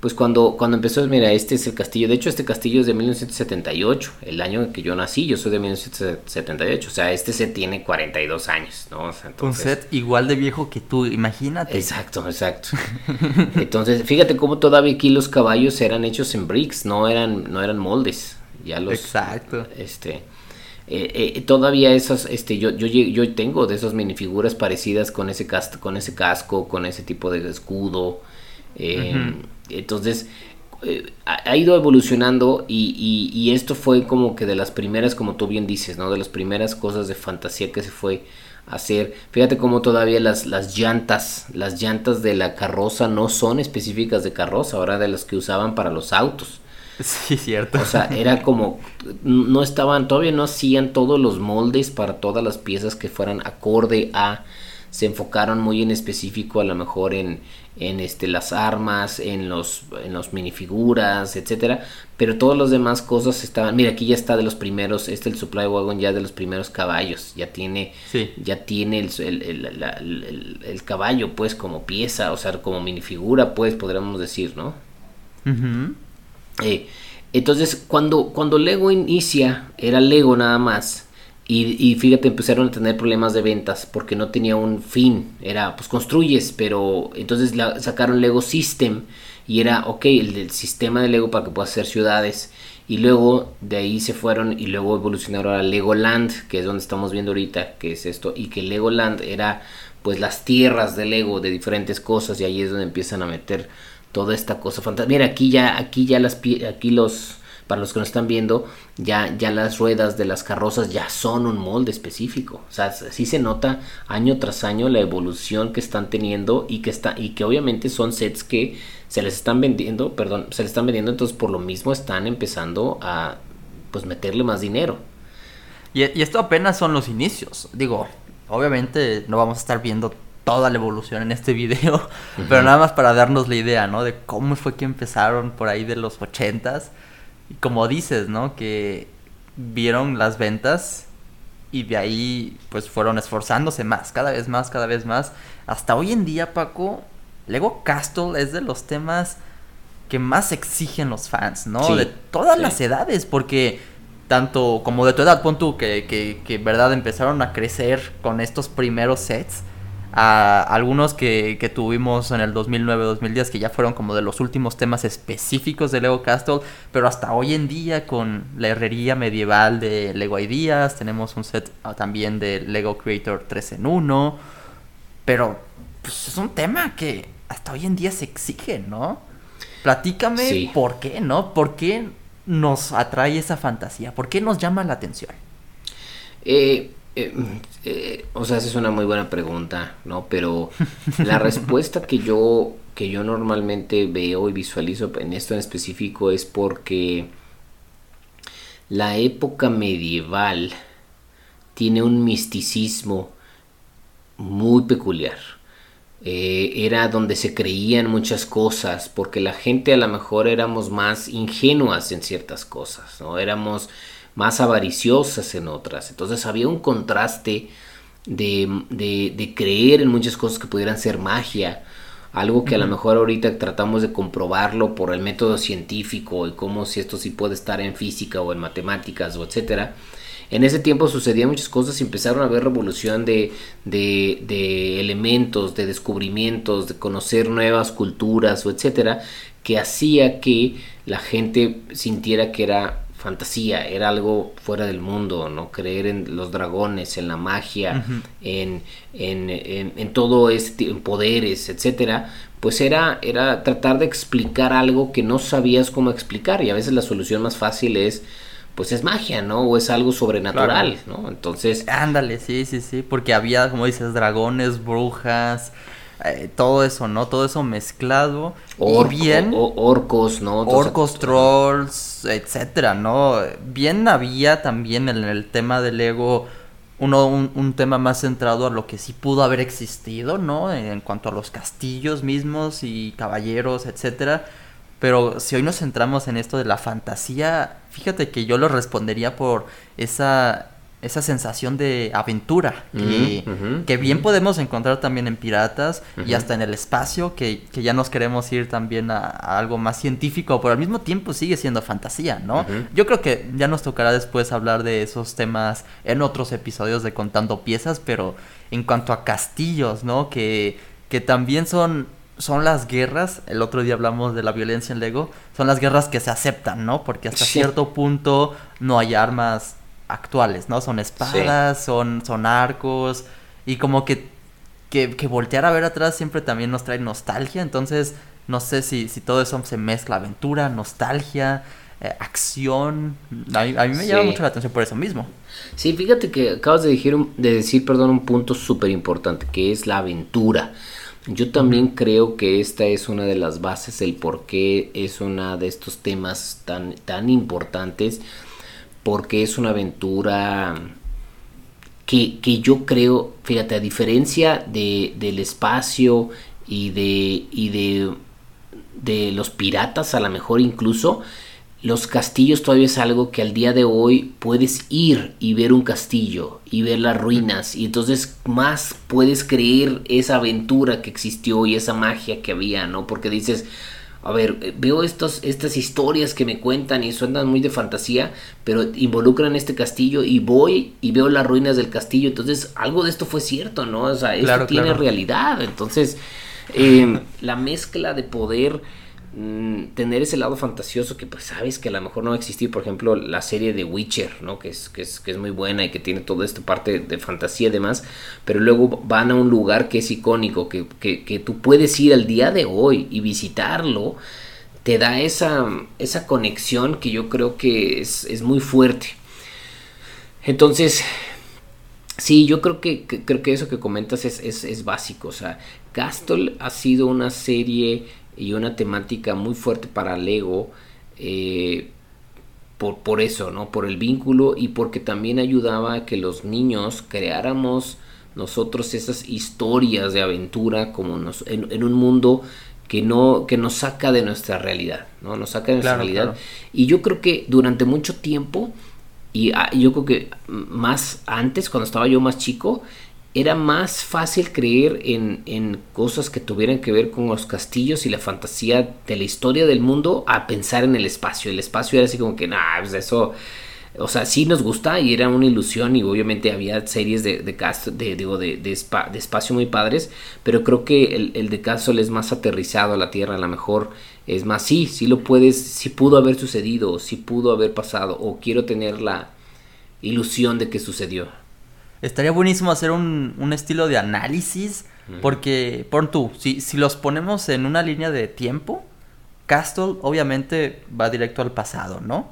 [0.00, 2.94] pues cuando, cuando empezó, mira, este es el castillo, de hecho este castillo es de
[2.94, 7.52] 1978, el año en que yo nací, yo soy de 1978, o sea, este set
[7.52, 9.10] tiene 42 años, ¿no?
[9.42, 11.76] Un set igual de viejo que tú, imagínate.
[11.76, 12.70] Exacto, exacto.
[13.56, 17.78] entonces, fíjate cómo todavía aquí los caballos eran hechos en bricks, no eran, no eran
[17.78, 18.36] moldes.
[18.64, 19.66] Ya los, Exacto.
[19.76, 20.22] Este,
[20.86, 25.46] eh, eh, todavía esas, este, yo, yo, yo tengo de esas minifiguras parecidas con ese,
[25.46, 28.20] casco, con ese casco, con ese tipo de escudo.
[28.76, 29.34] Eh,
[29.68, 30.28] entonces,
[31.26, 35.66] ha, ido evolucionando y, y, esto fue como que de las primeras, como tú bien
[35.66, 36.10] dices, ¿no?
[36.10, 38.24] De las primeras cosas de fantasía que se fue
[38.66, 39.14] a hacer.
[39.30, 44.32] Fíjate cómo todavía las, las llantas, las llantas de la carroza no son específicas de
[44.32, 46.60] carroza, ahora de las que usaban para los autos.
[47.02, 47.80] Sí, cierto.
[47.80, 48.78] O sea, era como,
[49.22, 54.10] no estaban, todavía no hacían todos los moldes para todas las piezas que fueran acorde
[54.12, 54.44] a,
[54.90, 57.40] se enfocaron muy en específico a lo mejor en,
[57.80, 61.84] en este, las armas, en los, en los minifiguras, etcétera,
[62.16, 65.36] pero todas las demás cosas estaban, mira, aquí ya está de los primeros, este el
[65.36, 67.94] Supply Wagon ya de los primeros caballos, ya tiene,
[68.42, 74.20] ya tiene el, el, el, caballo pues como pieza, o sea, como minifigura pues podríamos
[74.20, 74.74] decir, ¿no?
[76.62, 76.86] Eh,
[77.32, 81.06] entonces, cuando, cuando Lego inicia, era Lego nada más.
[81.52, 85.32] Y, fíjate, empezaron a tener problemas de ventas porque no tenía un fin.
[85.42, 89.02] Era, pues construyes, pero entonces la, sacaron Lego System
[89.48, 92.52] y era, ok, el, sistema de Lego para que puedas hacer ciudades.
[92.86, 97.10] Y luego de ahí se fueron y luego evolucionaron a Legoland, que es donde estamos
[97.10, 98.32] viendo ahorita, que es esto.
[98.36, 99.62] Y que Legoland era,
[100.02, 103.68] pues, las tierras de Lego de diferentes cosas y ahí es donde empiezan a meter
[104.12, 105.18] toda esta cosa fantástica.
[105.18, 107.39] Mira, aquí ya, aquí ya las aquí los
[107.70, 111.46] para los que nos están viendo, ya, ya las ruedas de las carrozas ya son
[111.46, 112.62] un molde específico.
[112.68, 113.78] O sea, sí se nota
[114.08, 118.12] año tras año la evolución que están teniendo y que está, y que obviamente son
[118.12, 121.92] sets que se les están vendiendo, perdón, se les están vendiendo, entonces por lo mismo
[121.92, 123.36] están empezando a
[123.92, 124.98] pues meterle más dinero.
[125.94, 127.68] Y, y esto apenas son los inicios.
[127.72, 128.08] Digo,
[128.48, 132.08] obviamente no vamos a estar viendo toda la evolución en este video,
[132.48, 134.02] pero nada más para darnos la idea, ¿no?
[134.02, 136.90] De cómo fue que empezaron por ahí de los ochentas.
[137.50, 138.56] Y como dices, ¿no?
[138.56, 139.08] Que
[139.56, 141.06] vieron las ventas
[141.72, 145.32] y de ahí pues fueron esforzándose más, cada vez más, cada vez más.
[145.66, 147.02] Hasta hoy en día, Paco,
[147.46, 149.36] Lego Castle es de los temas
[150.08, 151.94] que más exigen los fans, ¿no?
[151.94, 153.80] de todas las edades, porque
[154.26, 158.40] tanto como de tu edad, pon tú, que, que, que, verdad empezaron a crecer con
[158.40, 159.62] estos primeros sets
[160.12, 164.76] a algunos que, que tuvimos en el 2009-2010 que ya fueron como de los últimos
[164.76, 166.60] temas específicos de Lego Castle,
[166.92, 171.70] pero hasta hoy en día con la herrería medieval de Lego Ideas, tenemos un set
[171.82, 174.38] ah, también de Lego Creator 3 en 1,
[175.24, 175.58] pero
[176.02, 179.20] pues, es un tema que hasta hoy en día se exige, ¿no?
[179.82, 181.54] Platícame por qué, ¿no?
[181.54, 182.08] ¿Por qué
[182.46, 184.14] nos atrae esa fantasía?
[184.14, 185.32] ¿Por qué nos llama la atención?
[186.44, 190.26] Eh, eh, eh, o sea, esa es una muy buena pregunta, ¿no?
[190.28, 190.70] Pero
[191.18, 196.44] la respuesta que yo, que yo normalmente veo y visualizo en esto en específico es
[196.44, 197.26] porque
[198.88, 200.72] la época medieval
[201.74, 203.30] tiene un misticismo
[204.36, 205.38] muy peculiar.
[206.22, 211.28] Eh, era donde se creían muchas cosas, porque la gente a lo mejor éramos más
[211.28, 213.38] ingenuas en ciertas cosas, ¿no?
[213.38, 213.88] Éramos
[214.34, 216.10] más avariciosas en otras.
[216.10, 217.68] Entonces había un contraste
[218.26, 221.82] de, de, creer en muchas cosas que pudieran ser magia
[222.32, 226.86] algo que a lo mejor ahorita tratamos de comprobarlo por el método científico y cómo
[226.86, 229.94] si esto sí puede estar en física o en matemáticas o etcétera.
[230.50, 233.52] En ese tiempo sucedían muchas cosas y empezaron a haber revolución de,
[233.84, 239.22] de, de elementos, de descubrimientos, de conocer nuevas culturas o etcétera,
[239.62, 245.70] que hacía que la gente sintiera que era fantasía, era algo fuera del mundo, ¿no?
[245.70, 248.02] Creer en los dragones, en la magia,
[248.40, 255.12] en, en, en, todo este en poderes, etcétera, pues era, era tratar de explicar algo
[255.12, 256.64] que no sabías cómo explicar.
[256.64, 258.22] Y a veces la solución más fácil es
[258.74, 259.60] pues es magia, ¿no?
[259.62, 261.28] O es algo sobrenatural, ¿no?
[261.28, 261.86] Entonces.
[261.88, 263.02] Ándale, sí, sí, sí.
[263.02, 265.72] Porque había, como dices, dragones, brujas,
[266.24, 267.28] eh, todo eso, ¿no?
[267.28, 268.54] Todo eso mezclado.
[268.78, 269.52] y bien.
[269.54, 270.60] orcos, ¿no?
[270.60, 273.36] orcos, trolls, etcétera, ¿no?
[273.64, 276.46] Bien había también en el tema del ego.
[276.98, 280.70] Uno, un, tema más centrado a lo que sí pudo haber existido, ¿no?
[280.70, 284.44] En cuanto a los castillos mismos y caballeros, etcétera.
[284.98, 289.34] Pero si hoy nos centramos en esto de la fantasía, fíjate que yo lo respondería
[289.34, 289.64] por
[289.96, 290.69] esa
[291.02, 296.74] esa sensación de aventura que, bien podemos encontrar también en piratas y hasta en el
[296.74, 301.32] espacio que, ya nos queremos ir también a, algo más científico pero al mismo tiempo
[301.32, 305.84] sigue siendo fantasía no yo creo que ya nos tocará después hablar de esos temas
[306.04, 308.36] en otros episodios de contando piezas pero
[308.70, 312.06] en cuanto a castillos no que que también son
[312.40, 316.08] son las guerras, el otro día hablamos de la violencia en Lego, son las guerras
[316.08, 317.04] que se aceptan, ¿no?
[317.04, 319.76] Porque hasta cierto punto no hay armas
[320.12, 320.80] actuales, ¿no?
[320.80, 323.24] Son espadas, son, son arcos,
[323.66, 324.28] y como que,
[324.90, 328.14] que, voltear a ver atrás siempre también nos trae nostalgia, entonces
[328.48, 331.62] no sé si, si todo eso se mezcla, aventura, nostalgia,
[332.00, 333.16] eh, acción,
[333.54, 335.26] a mí, me llama mucho la atención por eso mismo.
[335.76, 339.86] Sí, fíjate que acabas de decir, de decir perdón, un punto súper importante, que es
[339.86, 340.72] la aventura.
[341.26, 345.58] Yo también creo que esta es una de las bases, el por qué es uno
[345.58, 348.22] de estos temas tan, tan importantes
[349.10, 350.80] porque es una aventura
[352.06, 356.28] que, yo creo, fíjate, a diferencia de, del espacio
[356.68, 358.14] y de, y de,
[359.02, 361.22] de los piratas, a lo mejor incluso,
[361.82, 365.82] los castillos todavía es algo que al día de hoy puedes ir y ver un
[365.82, 371.74] castillo y ver las ruinas y entonces más puedes creer esa aventura que existió y
[371.74, 373.08] esa magia que había, ¿no?
[373.08, 373.64] Porque dices,
[374.22, 378.32] a ver, veo estos, estas historias que me cuentan y suenan muy de fantasía,
[378.64, 383.10] pero involucran este castillo y voy y veo las ruinas del castillo, entonces algo de
[383.10, 384.02] esto fue cierto, ¿no?
[384.02, 386.18] O sea, esto tiene realidad, entonces
[386.74, 388.82] eh, la mezcla de poder
[389.32, 392.82] Mm, tener ese lado fantasioso que pues sabes que a lo mejor no existir por
[392.82, 395.92] ejemplo la serie de Witcher no que es, que es, que es muy buena y
[395.92, 398.02] que tiene toda esta parte de fantasía y demás
[398.44, 402.26] pero luego van a un lugar que es icónico que, que, tú puedes ir al
[402.26, 404.16] día de hoy y visitarlo
[404.82, 405.64] te da esa,
[406.00, 409.10] esa conexión que yo creo que es, es muy fuerte
[410.42, 411.04] entonces
[412.18, 415.28] Sí, yo creo que, creo que eso que comentas es, es, es, básico.
[415.28, 415.58] O sea,
[415.92, 418.08] Castle ha sido una serie
[418.40, 420.70] y una temática muy fuerte para Lego
[421.18, 421.90] eh,
[422.78, 423.70] por, por, eso, ¿no?
[423.70, 427.98] Por el vínculo y porque también ayudaba a que los niños creáramos
[428.34, 432.42] nosotros esas historias de aventura como nos, en, un mundo
[432.88, 435.36] que no que nos saca de nuestra realidad, ¿no?
[435.36, 436.34] Nos saca de nuestra realidad.
[436.72, 438.72] Y yo creo que durante mucho tiempo
[439.34, 442.82] y ah, yo creo que más antes cuando estaba yo más chico
[443.32, 448.18] era más fácil creer en, cosas que tuvieran que ver con los castillos y la
[448.18, 451.50] fantasía de la historia del mundo a pensar en el espacio.
[451.50, 453.32] El espacio era así como que, nah, pues eso,
[453.98, 457.56] o sea, sí nos gusta y era una ilusión y obviamente había series de, de,
[457.92, 460.10] de, digo, de, de, espacio muy padres,
[460.42, 463.48] pero creo que el, el de Castle es más aterrizado a la Tierra, a lo
[463.48, 463.90] mejor
[464.26, 468.38] es más, sí, sí lo puedes, sí pudo haber sucedido, sí pudo haber pasado, o
[468.40, 469.30] quiero tener la
[470.02, 471.39] ilusión de que sucedió.
[472.02, 474.86] Estaría buenísimo hacer un, un estilo de análisis.
[475.20, 478.84] Porque, pon tú, si, si los ponemos en una línea de tiempo,
[479.46, 482.28] Castle obviamente va directo al pasado, ¿no?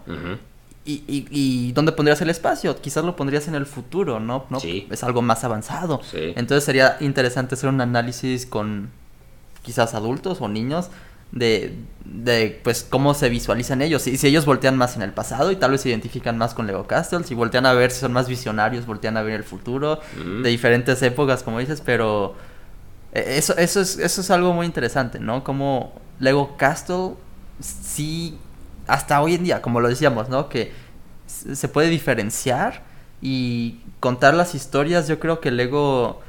[0.88, 2.80] y, y, y, dónde pondrías el espacio?
[2.80, 4.46] Quizás lo pondrías en el futuro, ¿no?
[4.48, 4.58] ¿No?
[4.62, 6.00] Es algo más avanzado.
[6.14, 8.90] Entonces sería interesante hacer un análisis con
[9.62, 10.88] quizás adultos o niños
[11.32, 14.06] de, de pues cómo se visualizan ellos.
[14.06, 16.66] Y si ellos voltean más en el pasado y tal vez se identifican más con
[16.66, 20.00] Lego Castle, si voltean a ver si son más visionarios, voltean a ver el futuro
[20.16, 20.42] mm.
[20.42, 22.34] de diferentes épocas, como dices, pero
[23.12, 25.44] eh, eso, eso, es, eso es algo muy interesante, ¿no?
[25.44, 27.14] Como Lego Castle
[27.60, 28.38] sí,
[28.86, 30.48] hasta hoy en día, como lo decíamos, ¿no?
[30.48, 30.72] Que
[31.26, 32.84] se puede diferenciar
[33.20, 36.22] y contar las historias, yo creo que Lego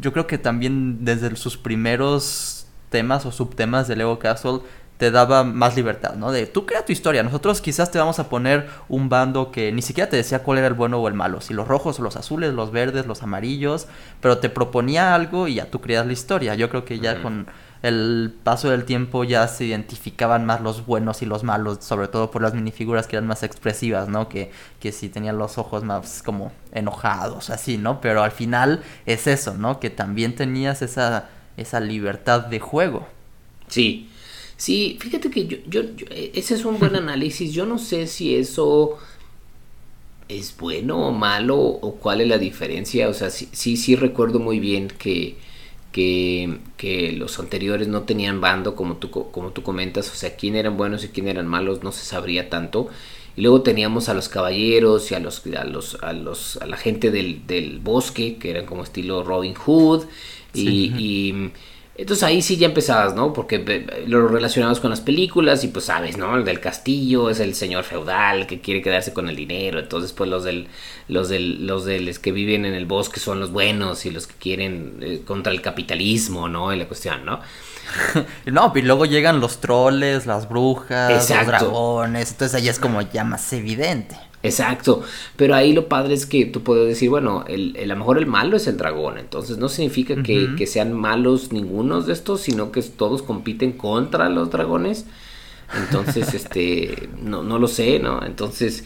[0.00, 2.61] yo creo que también desde sus primeros
[2.92, 4.60] temas o subtemas de Lego Castle
[5.02, 6.30] te daba más libertad, ¿no?
[6.30, 9.82] De tú crea tu historia, nosotros quizás te vamos a poner un bando que ni
[9.82, 12.54] siquiera te decía cuál era el bueno o el malo, si los rojos los azules,
[12.54, 13.88] los verdes, los amarillos,
[14.20, 16.54] pero te proponía algo y ya tú creas la historia.
[16.54, 17.48] Yo creo que ya con
[17.82, 22.30] el paso del tiempo ya se identificaban más los buenos y los malos, sobre todo
[22.30, 24.28] por las minifiguras que eran más expresivas, ¿no?
[24.28, 28.00] Que, que si tenían los ojos más como enojados, así, ¿no?
[28.00, 29.80] Pero al final es eso, ¿no?
[29.80, 33.06] Que también tenías esa, esa libertad de juego.
[33.68, 34.08] Sí,
[34.56, 38.98] sí, fíjate que yo, yo, ese es un buen análisis, yo no sé si eso
[40.28, 44.38] es bueno o malo o cuál es la diferencia, o sea, sí, sí, sí recuerdo
[44.38, 45.36] muy bien que
[45.92, 50.76] que, los anteriores no tenían bando, como tú, como tú comentas, o sea, quién eran
[50.76, 52.88] buenos y quién eran malos no se sabría tanto.
[53.36, 56.76] Y luego teníamos a los caballeros y a los a los a los a la
[56.76, 60.04] gente del, del bosque, que eran como estilo Robin Hood.
[60.54, 61.52] Y,
[61.94, 63.34] entonces ahí sí ya empezabas, ¿no?
[63.34, 66.36] Porque lo relacionabas con las películas y pues sabes, ¿no?
[66.36, 69.78] El del castillo es el señor feudal que quiere quedarse con el dinero.
[69.78, 70.68] Entonces pues los del
[71.08, 74.34] los del los del que viven en el bosque son los buenos y los que
[74.36, 76.72] quieren eh, contra el capitalismo, ¿no?
[76.72, 77.40] Y la cuestión, ¿no?
[78.46, 82.32] no, y luego llegan los troles, las brujas, los dragones.
[82.32, 84.16] Entonces ahí es como ya más evidente.
[84.42, 85.02] Exacto,
[85.36, 88.26] pero ahí lo padre es que tú puedes decir, bueno, el, a lo mejor el
[88.26, 92.82] malo es el dragón, entonces no significa que, sean malos ningunos de estos, sino que
[92.82, 95.06] todos compiten contra los dragones,
[95.80, 98.24] entonces, este, no, no lo sé, ¿no?
[98.24, 98.84] Entonces,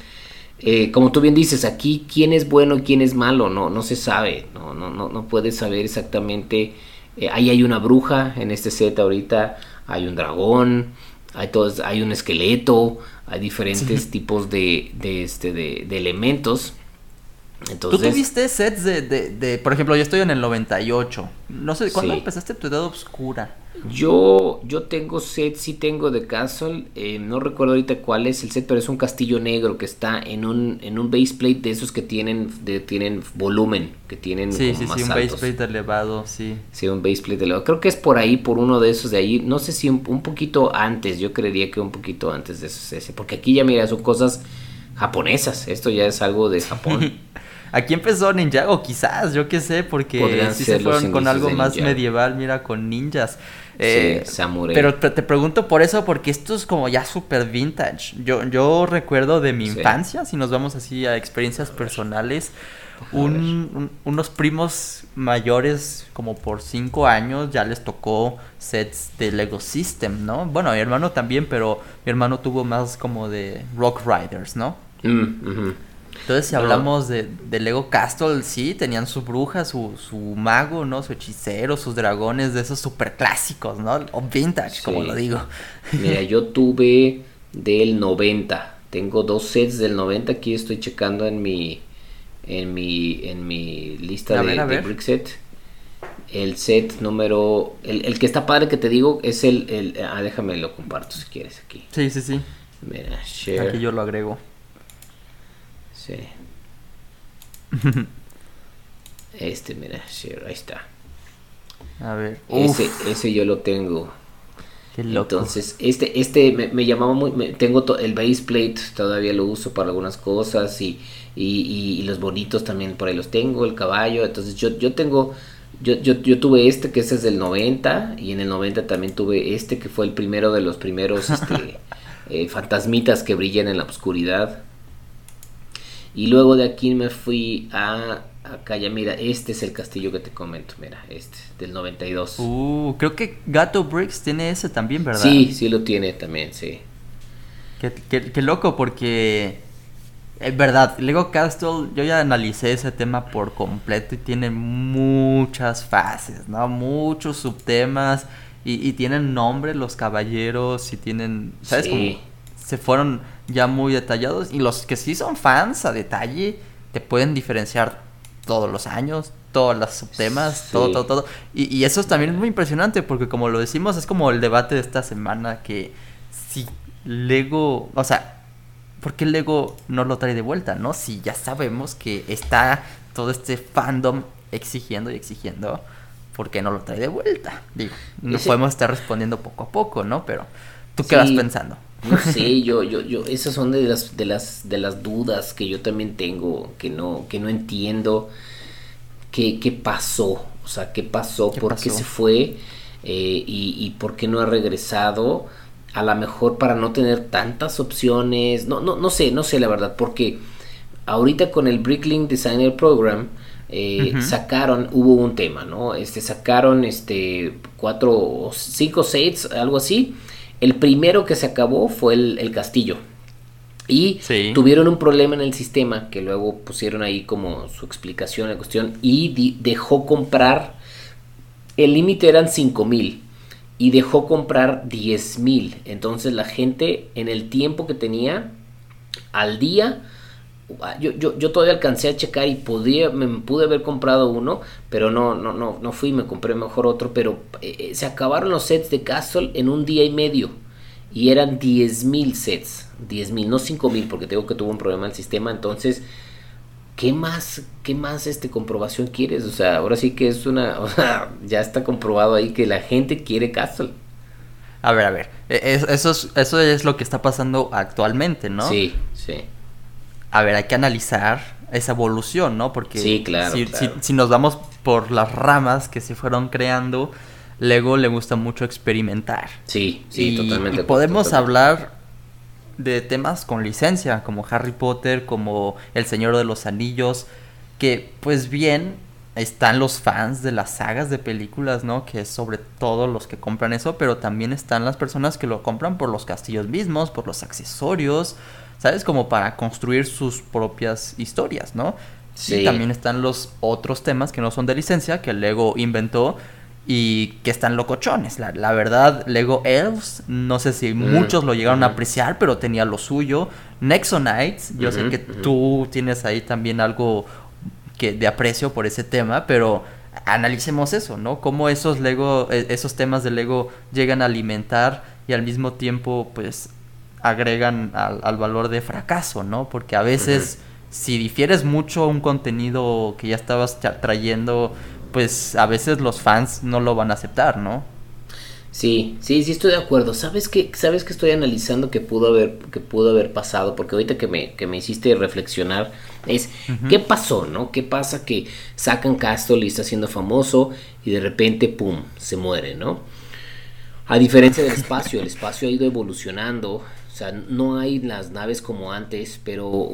[0.59, 3.83] eh, como tú bien dices, aquí quién es bueno y quién es malo, no, no
[3.83, 6.75] se sabe, no, no, no, no puedes saber exactamente,
[7.17, 10.93] eh, ahí hay una bruja en este set ahorita, hay un dragón,
[11.35, 16.75] hay, todos, hay un esqueleto, hay diferentes tipos de, de, este, de, de elementos.
[17.71, 21.29] Entonces, ¿Tú tuviste sets de, de, por ejemplo, yo estoy en el 98.
[21.49, 23.57] No sé, ¿cuándo empezaste tu edad oscura?
[23.91, 28.51] Yo, yo tengo set, sí tengo de Castle, eh, no recuerdo ahorita cuál es el
[28.51, 31.71] set, pero es un castillo negro que está en un, en un base plate de
[31.71, 36.25] esos que tienen, de, tienen volumen, que tienen Sí, sí, sí, un base plate elevado,
[36.27, 36.57] sí.
[36.73, 37.65] Sí, un base plate elevado.
[37.65, 40.01] Creo que es por ahí, por uno de esos de ahí, no sé si un,
[40.01, 43.87] poquito antes, yo creería que un poquito antes de esos ese, porque aquí ya mira,
[43.87, 44.43] son cosas
[44.97, 47.13] japonesas, esto ya es algo de Japón.
[47.73, 52.37] Aquí empezó Ninjago, quizás, yo qué sé, porque sí se fueron con algo más medieval,
[52.37, 53.39] mira, con ninjas.
[53.79, 54.25] Eh,
[54.73, 58.17] pero, te pregunto por eso, porque esto es como ya súper vintage.
[58.25, 62.53] Yo, yo recuerdo de mi infancia, si nos vamos así a experiencias personales,
[63.13, 70.47] unos primos mayores, como por cinco años, ya les tocó sets de Lego System, ¿no?
[70.47, 74.77] Bueno, mi hermano también, pero mi hermano tuvo más como de Rock Riders, ¿no?
[75.03, 75.73] Mm,
[76.21, 81.03] entonces, si hablamos de, Lego Castle, sí, tenían su bruja, su, su mago, ¿no?
[81.03, 84.07] Su hechicero, sus dragones, de esos super clásicos, ¿no?
[84.13, 85.41] O vintage, como lo digo.
[85.93, 88.79] Mira, yo tuve del 90.
[88.91, 90.33] Tengo dos sets del 90.
[90.33, 91.81] Aquí estoy checando en mi
[92.47, 95.39] en mi en mi lista de, brick set.
[96.33, 100.23] El set número el, el, que está padre que te digo es el, el ah,
[100.23, 101.85] déjame lo comparto si quieres aquí.
[101.93, 102.41] Sí, sí, sí.
[102.83, 103.69] Mira, share.
[103.69, 104.39] Aquí yo lo agrego.
[109.39, 110.03] Este, mira,
[110.47, 110.87] ahí está.
[112.01, 112.41] A ver.
[112.49, 114.11] Ese, ese yo lo tengo.
[114.97, 117.53] Entonces, este, este me, llamaba muy.
[117.59, 120.81] tengo el base plate, todavía lo uso para algunas cosas.
[120.81, 120.99] Y,
[121.35, 124.25] y, los bonitos también por ahí los tengo, el caballo.
[124.25, 125.35] Entonces, yo, yo tengo.
[125.83, 129.15] Yo, yo, yo, tuve este que ese es del 90 y en el 90 también
[129.15, 131.79] tuve este que fue el primero de los primeros este,
[132.31, 134.63] eh, fantasmitas que brillan en la oscuridad.
[136.17, 140.21] Y luego de aquí me fui a acá ya mira, este es el castillo que
[140.21, 142.37] te comento, mira, este, del 92.
[142.39, 145.23] Uh, creo que Gato Bricks tiene ese también, ¿verdad?
[145.23, 146.81] Sí, sí lo tiene también, sí.
[147.81, 149.59] Qué, loco, porque
[150.41, 156.49] es verdad, Lego Castle, yo ya analicé ese tema por completo y tiene muchas fases,
[156.49, 156.67] ¿no?
[156.69, 158.27] Muchos subtemas
[158.65, 161.87] y, tienen nombre los caballeros y tienen, ¿sabes?
[161.87, 162.19] Sí
[162.67, 166.59] se fueron ya muy detallados y los que sí son fans a detalle
[166.93, 168.01] te pueden diferenciar
[168.45, 171.25] todos los años, todos los subtemas, todo, todo, todo.
[171.55, 174.81] Y, eso también es muy impresionante porque como lo decimos, es como el debate de
[174.81, 175.93] esta semana que
[176.51, 176.67] si
[177.05, 178.43] Lego, o sea,
[179.01, 180.93] ¿por qué Lego no lo trae de vuelta, no?
[180.93, 182.83] Si ya sabemos que está
[183.15, 185.81] todo este fandom exigiendo y exigiendo,
[186.37, 187.63] ¿por qué no lo trae de vuelta?
[187.75, 190.25] Digo, no podemos estar respondiendo poco a poco, ¿no?
[190.27, 190.47] Pero,
[190.95, 191.77] ¿tú qué vas pensando?
[192.09, 195.69] No sé, yo, yo, yo, esas son de las, de las, de las dudas que
[195.69, 198.29] yo también tengo, que no, que no entiendo
[199.31, 200.45] qué, qué pasó.
[200.65, 201.51] O sea, ¿qué pasó?
[201.53, 202.57] ¿Por qué se fue?
[203.03, 205.47] Eh, y, y, por qué no ha regresado?
[205.95, 208.67] A lo mejor para no tener tantas opciones.
[208.67, 209.95] No, no, no sé, no sé la verdad.
[209.97, 210.39] Porque
[211.07, 213.29] ahorita con el Bricklink Designer Program
[213.69, 215.95] eh, sacaron, hubo un tema, ¿no?
[215.95, 220.15] Este, sacaron este cuatro, cinco sets, algo así.
[220.61, 222.97] El primero que se acabó fue el, castillo.
[223.89, 224.21] Y
[224.55, 228.95] tuvieron un problema en el sistema que luego pusieron ahí como su explicación la cuestión
[229.01, 230.75] y dejó comprar
[231.77, 233.23] el límite eran 5 mil
[233.79, 235.77] y dejó comprar 10 mil.
[235.85, 238.53] Entonces la gente en el tiempo que tenía
[239.33, 240.03] al día,
[240.99, 244.61] yo, yo, yo, todavía alcancé a checar y podía, me pude haber comprado uno,
[244.91, 248.51] pero no, no, no, no fui, me compré mejor otro, pero eh, eh, se acabaron
[248.51, 250.51] los sets de Castle en un día y medio.
[251.13, 254.77] Y eran 10 mil sets, 10 mil, no 5 mil, porque tengo que tuvo un
[254.77, 255.51] problema el sistema.
[255.51, 256.03] Entonces,
[256.97, 259.45] ¿qué más, qué más este comprobación quieres?
[259.45, 262.81] O sea, ahora sí que es una, o sea, ya está comprobado ahí que la
[262.81, 263.91] gente quiere Castle.
[264.83, 268.69] A ver, a ver, e, eso es, eso es lo que está pasando actualmente, ¿no?
[268.69, 269.45] Sí, sí.
[270.37, 271.41] A ver, hay que analizar
[271.73, 272.73] esa evolución, ¿no?
[272.73, 273.67] Porque sí, claro, si,
[274.01, 277.11] Si, nos vamos por las ramas que se fueron creando,
[277.59, 279.49] Lego le gusta mucho experimentar.
[279.65, 280.83] Sí, sí, totalmente.
[280.83, 281.93] Y podemos hablar
[282.77, 287.27] de temas con licencia, como Harry Potter, como El Señor de los Anillos,
[287.79, 288.97] que pues bien
[289.37, 292.05] están los fans de las sagas de películas, ¿no?
[292.05, 295.63] Que es sobre todo los que compran eso, pero también están las personas que lo
[295.63, 298.37] compran por los castillos mismos, por los accesorios,
[298.87, 299.03] ¿sabes?
[299.03, 301.97] Como para construir sus propias historias, ¿no?
[302.35, 302.57] Sí.
[302.57, 306.37] Y también están los otros temas que no son de licencia, que Lego inventó,
[306.87, 308.39] y que están locochones.
[308.39, 312.85] La, la, verdad, Lego Elves, no sé si muchos lo llegaron a apreciar, pero tenía
[312.85, 313.49] lo suyo.
[313.81, 317.27] Nexonites, yo sé que tú tienes ahí también algo
[317.99, 319.83] que de aprecio por ese tema, pero
[320.27, 321.41] analicemos eso, ¿no?
[321.41, 326.31] Cómo esos Lego, e, esos temas de Lego llegan a alimentar y al mismo tiempo,
[326.35, 326.69] pues,
[327.23, 329.69] agregan al, al valor de fracaso, ¿no?
[329.69, 330.59] Porque a veces,
[330.91, 334.75] si difieres mucho un contenido que ya estabas trayendo
[335.13, 337.85] pues a veces los fans no lo van a aceptar, ¿no?
[338.71, 340.13] Sí, sí, sí estoy de acuerdo.
[340.13, 343.75] ¿Sabes qué, sabes que estoy analizando que pudo haber, que pudo haber pasado?
[343.75, 345.93] Porque ahorita que me, que me hiciste reflexionar
[346.27, 346.51] es
[346.91, 347.71] qué pasó, ¿no?
[347.73, 350.71] ¿Qué pasa que sacan Castle y está siendo famoso
[351.05, 353.01] y de repente, ¡pum!, se muere, ¿no?
[354.09, 356.85] A diferencia del espacio, el espacio ha ido evolucionando.
[357.17, 359.89] O sea, no hay las naves como antes, pero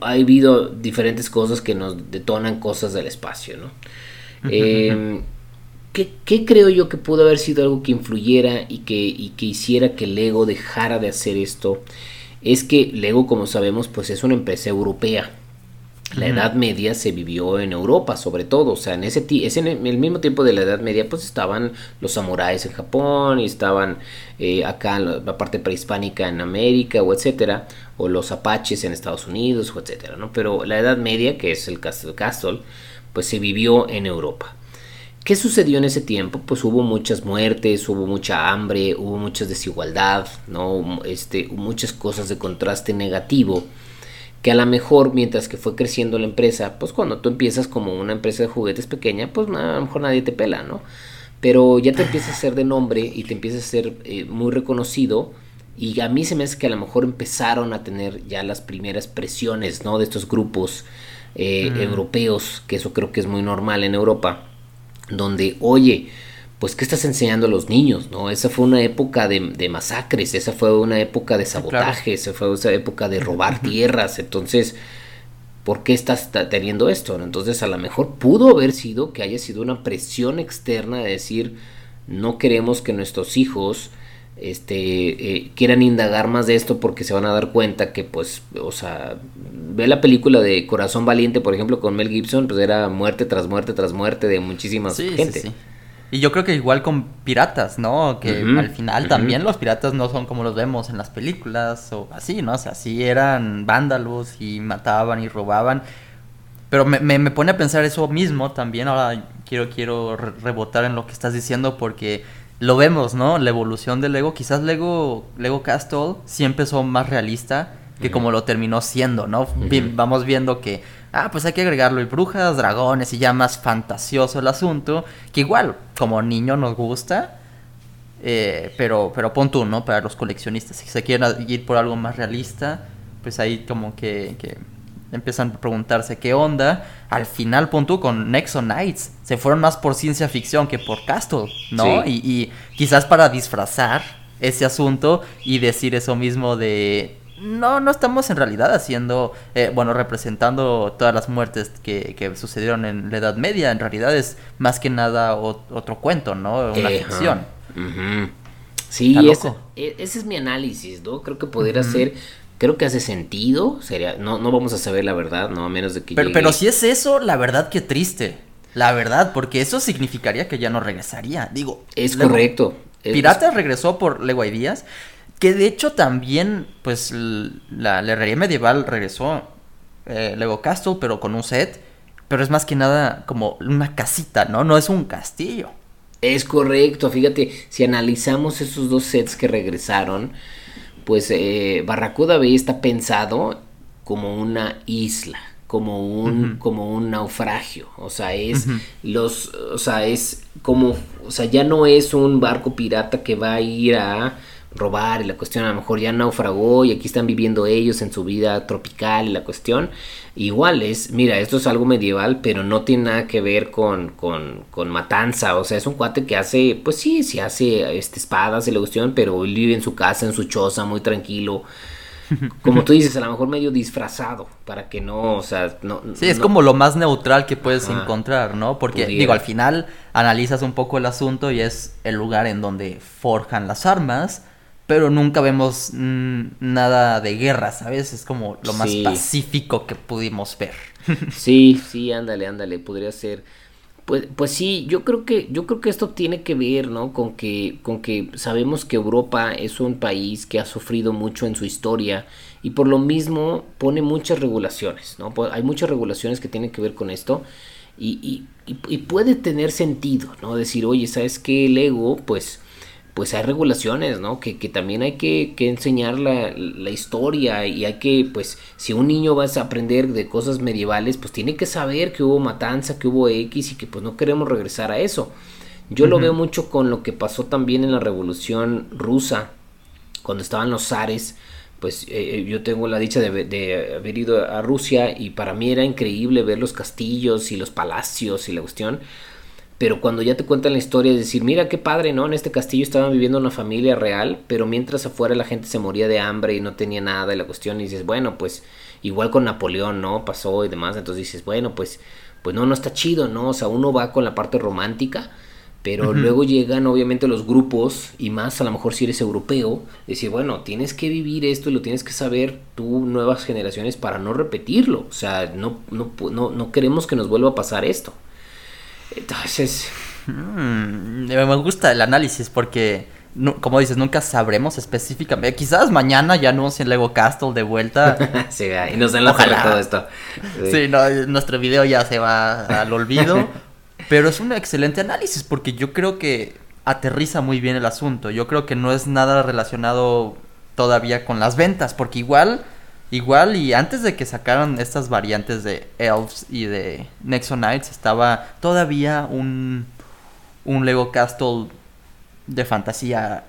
[0.00, 3.70] ha habido diferentes cosas que nos detonan cosas del espacio, ¿no?
[4.50, 5.20] Eh,
[5.92, 10.08] ¿qué, creo yo que pudo haber sido algo que influyera y que, que hiciera que
[10.08, 11.80] Lego dejara de hacer esto?
[12.42, 15.30] Es que Lego, como sabemos, pues es una empresa europea.
[16.16, 18.72] La Edad Media se vivió en Europa, sobre todo.
[18.72, 21.72] O sea, en ese es en el mismo tiempo de la Edad Media, pues estaban
[22.00, 23.98] los samuráis en Japón y estaban
[24.38, 29.74] eh, acá la, parte prehispánica en América o etcétera, o los apaches en Estados Unidos
[29.74, 30.32] o etcétera, ¿no?
[30.32, 32.60] Pero la Edad Media, que es el Castle Castle,
[33.12, 34.56] pues se vivió en Europa.
[35.24, 36.40] ¿Qué sucedió en ese tiempo?
[36.44, 41.00] Pues hubo muchas muertes, hubo mucha hambre, hubo mucha desigualdad, ¿no?
[41.04, 43.64] Este, muchas cosas de contraste negativo
[44.44, 47.98] que a lo mejor mientras que fue creciendo la empresa, pues cuando tú empiezas como
[47.98, 50.82] una empresa de juguetes pequeña, pues a lo mejor nadie te pela, ¿no?
[51.40, 54.52] Pero ya te empiezas a ser de nombre y te empiezas a ser eh, muy
[54.52, 55.32] reconocido
[55.78, 58.60] y a mí se me hace que a lo mejor empezaron a tener ya las
[58.60, 59.96] primeras presiones, ¿no?
[59.96, 60.84] De estos grupos
[61.36, 61.80] eh, mm.
[61.80, 64.42] europeos, que eso creo que es muy normal en Europa,
[65.08, 66.10] donde, oye,
[66.64, 68.10] pues ¿qué estás enseñando a los niños?
[68.10, 68.30] ¿no?
[68.30, 72.70] Esa fue una época de, masacres, esa fue una época de sabotaje, esa fue una
[72.70, 74.74] época de robar tierras, entonces,
[75.62, 77.22] ¿por qué estás teniendo esto?
[77.22, 81.56] Entonces a lo mejor pudo haber sido que haya sido una presión externa de decir,
[82.06, 83.90] no queremos que nuestros hijos
[84.38, 88.40] este eh, quieran indagar más de esto porque se van a dar cuenta que pues
[88.58, 89.18] o sea
[89.52, 93.46] ve la película de Corazón Valiente por ejemplo con Mel Gibson pues era muerte tras
[93.46, 95.52] muerte tras muerte de muchísima gente
[96.14, 100.08] y yo creo que igual con piratas no que al final también los piratas no
[100.08, 104.36] son como los vemos en las películas o así no o sea sí eran vándalos
[104.38, 105.82] y mataban y robaban.
[106.70, 108.86] Pero me, me, me pone a pensar eso mismo también.
[108.86, 112.24] Ahora quiero quiero rebotar en lo que estás diciendo porque
[112.60, 113.38] lo vemos, ¿no?
[113.38, 114.34] La evolución de Lego.
[114.34, 119.48] Quizás Lego, Lego Castle sí empezó más realista que como lo terminó siendo, ¿no?
[119.94, 120.82] Vamos viendo que,
[121.14, 125.40] ah, pues hay que agregarlo y brujas, dragones y ya más fantasioso el asunto, que
[125.40, 127.38] igual como niño nos gusta,
[128.22, 129.84] eh, pero, pero pon tú, ¿no?
[129.84, 132.88] Para los coleccionistas, si se quieren ir por algo más realista,
[133.22, 134.58] pues ahí como que, que
[135.12, 136.86] empiezan a preguntarse qué onda.
[137.08, 141.46] al final, punto con Nexo Knights, se fueron más por ciencia ficción que por Castle,
[141.70, 142.04] ¿no?
[142.04, 144.02] Y, y quizás para disfrazar
[144.40, 149.92] ese asunto y decir eso mismo de no, no estamos en realidad haciendo, eh, bueno,
[149.92, 153.70] representando todas las muertes que, que, sucedieron en la Edad Media.
[153.70, 156.72] En realidad es más que nada otro cuento, ¿no?
[156.72, 157.46] Una ficción.
[158.88, 161.22] Sí, ese, e, ese, es mi análisis, ¿no?
[161.22, 162.14] Creo que pudiera ser,
[162.58, 165.64] creo que hace sentido, sería, no, no vamos a saber la verdad, ¿no?
[165.64, 166.14] A menos de que...
[166.14, 168.38] Pero, pero si es eso, la verdad que triste.
[168.74, 171.50] La verdad, porque eso significaría que ya no regresaría.
[171.52, 172.74] Digo, es correcto.
[173.02, 174.84] Piratas regresó por Lego Díaz
[175.44, 179.42] que de hecho también, pues, la, herrería medieval regresó
[180.06, 181.82] eh, Lego Castle, pero con un set.
[182.28, 184.64] Pero es más que nada como una casita, ¿no?
[184.64, 185.68] No es un castillo.
[186.22, 190.32] Es correcto, fíjate, si analizamos esos dos sets que regresaron,
[191.04, 193.60] pues eh, Barracuda Bay está pensado
[194.02, 197.88] como una isla, como un, como un naufragio.
[197.98, 198.66] O sea, es
[199.02, 203.52] los, o sea, es como, o sea, ya no es un barco pirata que va
[203.52, 204.38] a ir a
[204.74, 208.12] robar y la cuestión a lo mejor ya naufragó y aquí están viviendo ellos en
[208.12, 209.90] su vida tropical y la cuestión
[210.36, 214.64] igual es, mira, esto es algo medieval pero no tiene nada que ver con, con,
[214.70, 218.66] con matanza, o sea, es un cuate que hace, pues sí, sí hace este, espadas
[218.68, 221.62] y la cuestión, pero él vive en su casa, en su choza, muy tranquilo.
[222.62, 226.02] Como tú dices, a lo mejor medio disfrazado, para que no, o sea, no...
[226.14, 228.78] Sí, es como lo más neutral que puedes encontrar, ¿no?
[228.78, 232.98] Porque, digo, al final analizas un poco el asunto y es el lugar en donde
[233.00, 234.42] forjan las armas,
[234.86, 238.12] pero nunca vemos mm, nada de guerra, ¿sabes?
[238.12, 240.74] Es como lo más pacífico que pudimos ver.
[241.32, 243.44] sí, sí, ándale, ándale, podría ser.
[244.04, 247.14] Pues, pues sí, yo creo que, yo creo que esto tiene que ver, ¿no?
[247.14, 251.56] Con que, con que sabemos que Europa es un país que ha sufrido mucho en
[251.56, 252.26] su historia
[252.62, 255.32] y por lo mismo pone muchas regulaciones, ¿no?
[255.50, 257.42] Hay muchas regulaciones que tienen que ver con esto
[257.96, 260.54] y, y, y puede tener sentido, ¿no?
[260.56, 261.66] Decir, oye, ¿sabes qué?
[261.66, 262.60] El ego, pues
[263.14, 264.40] pues hay regulaciones, ¿no?
[264.40, 268.92] Que, que también hay que, que enseñar la, la, historia y hay que, pues, si
[268.92, 272.98] un niño va a aprender de cosas medievales, pues tiene que saber que hubo matanza,
[272.98, 275.30] que hubo X y que pues no queremos regresar a eso.
[275.90, 279.52] Yo lo veo mucho con lo que pasó también en la revolución rusa,
[280.22, 281.36] cuando estaban los zares,
[281.78, 285.54] pues eh, eh, yo tengo la dicha de, de, haber ido a Rusia y para
[285.54, 289.00] mí era increíble ver los castillos y los palacios y la cuestión
[289.84, 292.24] pero cuando ya te cuentan la historia es decir, mira qué padre, ¿no?
[292.24, 296.08] En este castillo estaban viviendo una familia real, pero mientras afuera la gente se moría
[296.08, 298.62] de hambre y no tenía nada y la cuestión y dices, bueno, pues
[299.02, 300.24] igual con Napoleón, ¿no?
[300.24, 302.00] Pasó y demás, entonces dices, bueno, pues
[302.40, 303.50] pues no no está chido, ¿no?
[303.50, 305.32] O sea, uno va con la parte romántica,
[305.82, 310.30] pero luego llegan obviamente los grupos y más a lo mejor si eres europeo, decir,
[310.30, 314.32] bueno, tienes que vivir esto y lo tienes que saber tú nuevas generaciones para no
[314.32, 318.14] repetirlo, o sea, no no no, no queremos que nos vuelva a pasar esto.
[319.16, 319.88] Entonces...
[320.26, 323.08] Mm, me gusta el análisis porque,
[323.60, 325.54] como dices, nunca sabremos específicamente.
[325.54, 328.46] Quizás mañana ya anuncien Lego Castle de vuelta.
[328.50, 330.06] sí, y nos den la todo esto.
[330.70, 330.88] Sí,
[331.26, 333.48] nuestro video ya se va al olvido.
[334.08, 336.54] pero es un excelente análisis porque yo creo que
[336.84, 338.30] aterriza muy bien el asunto.
[338.30, 340.36] Yo creo que no es nada relacionado
[340.74, 342.64] todavía con las ventas porque igual
[343.14, 348.48] Igual y antes de que sacaran estas variantes de Elves y de Nexo Knights estaba
[348.58, 349.86] todavía un,
[350.64, 351.66] un Lego Castle
[352.48, 353.44] de fantasía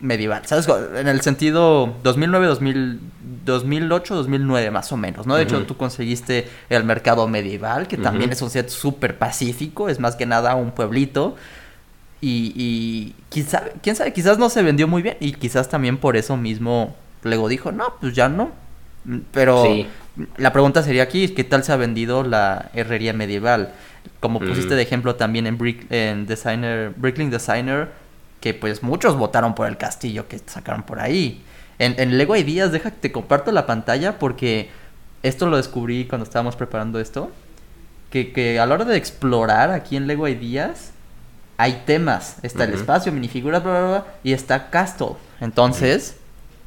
[0.00, 0.66] medieval, ¿sabes?
[0.96, 3.00] En el sentido 2009, 2000,
[3.44, 5.36] 2008, 2009 más o menos, ¿no?
[5.36, 10.00] De hecho, tú conseguiste el mercado medieval, que también es un set súper pacífico, es
[10.00, 11.36] más que nada un pueblito.
[12.20, 13.46] Y, y quién
[13.94, 17.70] sabe, quizás no se vendió muy bien y quizás también por eso mismo Lego dijo,
[17.70, 18.50] no, pues ya no,
[19.32, 19.64] pero
[20.36, 23.72] la pregunta sería aquí, ¿qué tal se ha vendido la herrería medieval?
[24.20, 24.76] Como pusiste mm.
[24.76, 27.90] de ejemplo también en, Brick, en Designer, Bricklink Designer,
[28.40, 31.42] que pues muchos votaron por el castillo que sacaron por ahí.
[31.78, 34.70] En, en Lego Ideas, deja que te comparto la pantalla porque
[35.22, 37.30] esto lo descubrí cuando estábamos preparando esto.
[38.10, 40.92] Que, que a la hora de explorar aquí en Lego Ideas
[41.58, 42.36] hay temas.
[42.42, 45.16] Está el espacio, minifiguras, bla, bla, bla, y está Castle.
[45.40, 46.17] Entonces,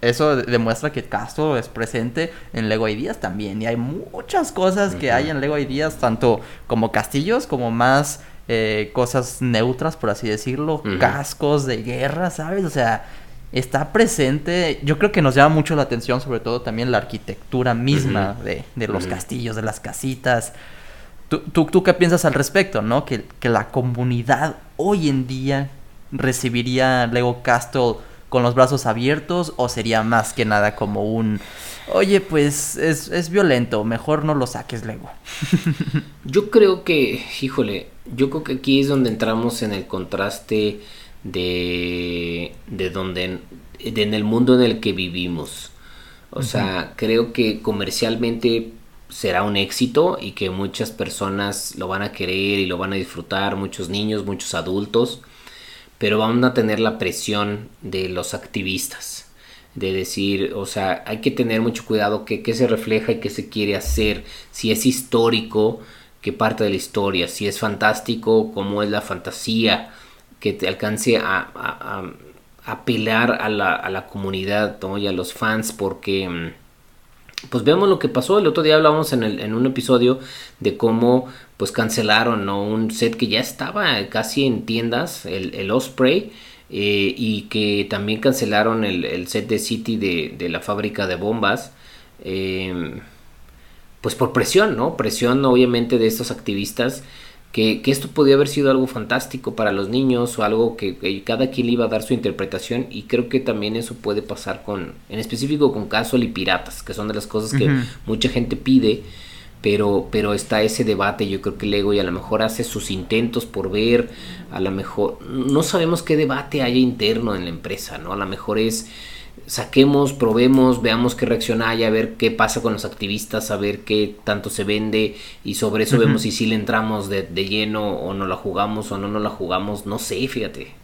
[0.02, 3.62] eso demuestra que Castro es presente en Lego Ideas también.
[3.62, 8.90] Y hay muchas cosas que hay en Lego Ideas, tanto como castillos, como más eh,
[8.94, 12.66] cosas neutras, por así decirlo, cascos de guerra, ¿sabes?
[12.66, 13.06] O sea,
[13.52, 14.80] está presente.
[14.84, 18.64] Yo creo que nos llama mucho la atención, sobre todo también la arquitectura misma de,
[18.76, 20.54] de, los castillos, de las casitas.
[21.30, 23.06] ¿Tú, tú, tú qué piensas al respecto, no?
[23.06, 25.70] Que, que la comunidad hoy en día
[26.12, 27.96] recibiría Lego Castle
[28.32, 31.42] con los brazos abiertos o sería más que nada como un
[31.94, 35.12] oye, pues es, es violento, mejor no lo saques, Lego.
[36.24, 40.80] yo creo que, híjole, yo creo que aquí es donde entramos en el contraste
[41.24, 43.40] de, de donde,
[43.80, 45.72] en el mundo en el que vivimos.
[46.30, 48.72] O sea, creo que comercialmente
[49.10, 52.96] será un éxito y que muchas personas lo van a querer y lo van a
[52.96, 55.20] disfrutar, muchos niños, muchos adultos,
[56.02, 59.28] pero van a tener la presión de los activistas,
[59.76, 63.50] de decir, o sea, hay que tener mucho cuidado qué, se refleja y qué se
[63.50, 65.80] quiere hacer, si es histórico,
[66.22, 69.94] qué parte de la historia, si es fantástico, cómo es la fantasía,
[70.40, 72.12] que te alcance a, a,
[72.66, 78.00] apelar a la, a la comunidad y a los fans, porque mm, pues vemos lo
[78.00, 78.40] que pasó.
[78.40, 80.20] El otro día hablábamos en, el, en un episodio
[80.60, 81.28] de cómo
[81.62, 86.32] pues cancelaron un set que ya estaba casi en tiendas, el, el Osprey,
[86.72, 91.72] eh, y que también cancelaron el, set de City de, la fábrica de bombas.
[92.24, 93.02] Em,
[94.02, 94.98] pues por presión, ¿no?
[94.98, 97.04] Presión obviamente de estos activistas
[97.52, 101.70] que, esto podía haber sido algo fantástico para los niños o algo que, cada quien
[101.70, 105.72] iba a dar su interpretación y creo que también eso puede pasar con, en específico
[105.72, 107.70] con Casual y Piratas, que son de las cosas que
[108.08, 109.04] mucha gente pide,
[109.62, 112.92] pero, pero está ese debate, yo creo que Lego y a lo mejor hace sus
[112.92, 114.10] intentos por ver,
[114.52, 118.14] a lo mejor, no sabemos qué debate haya interno en la empresa, ¿no?
[118.14, 118.90] A lo mejor es
[119.46, 123.82] saquemos, probemos, veamos qué reacción hay, a ver qué pasa con los activistas, a ver
[123.82, 128.14] qué tanto se vende y sobre eso vemos si sí le entramos de, lleno o
[128.14, 130.81] no la jugamos o no no la jugamos, no sé, fíjate.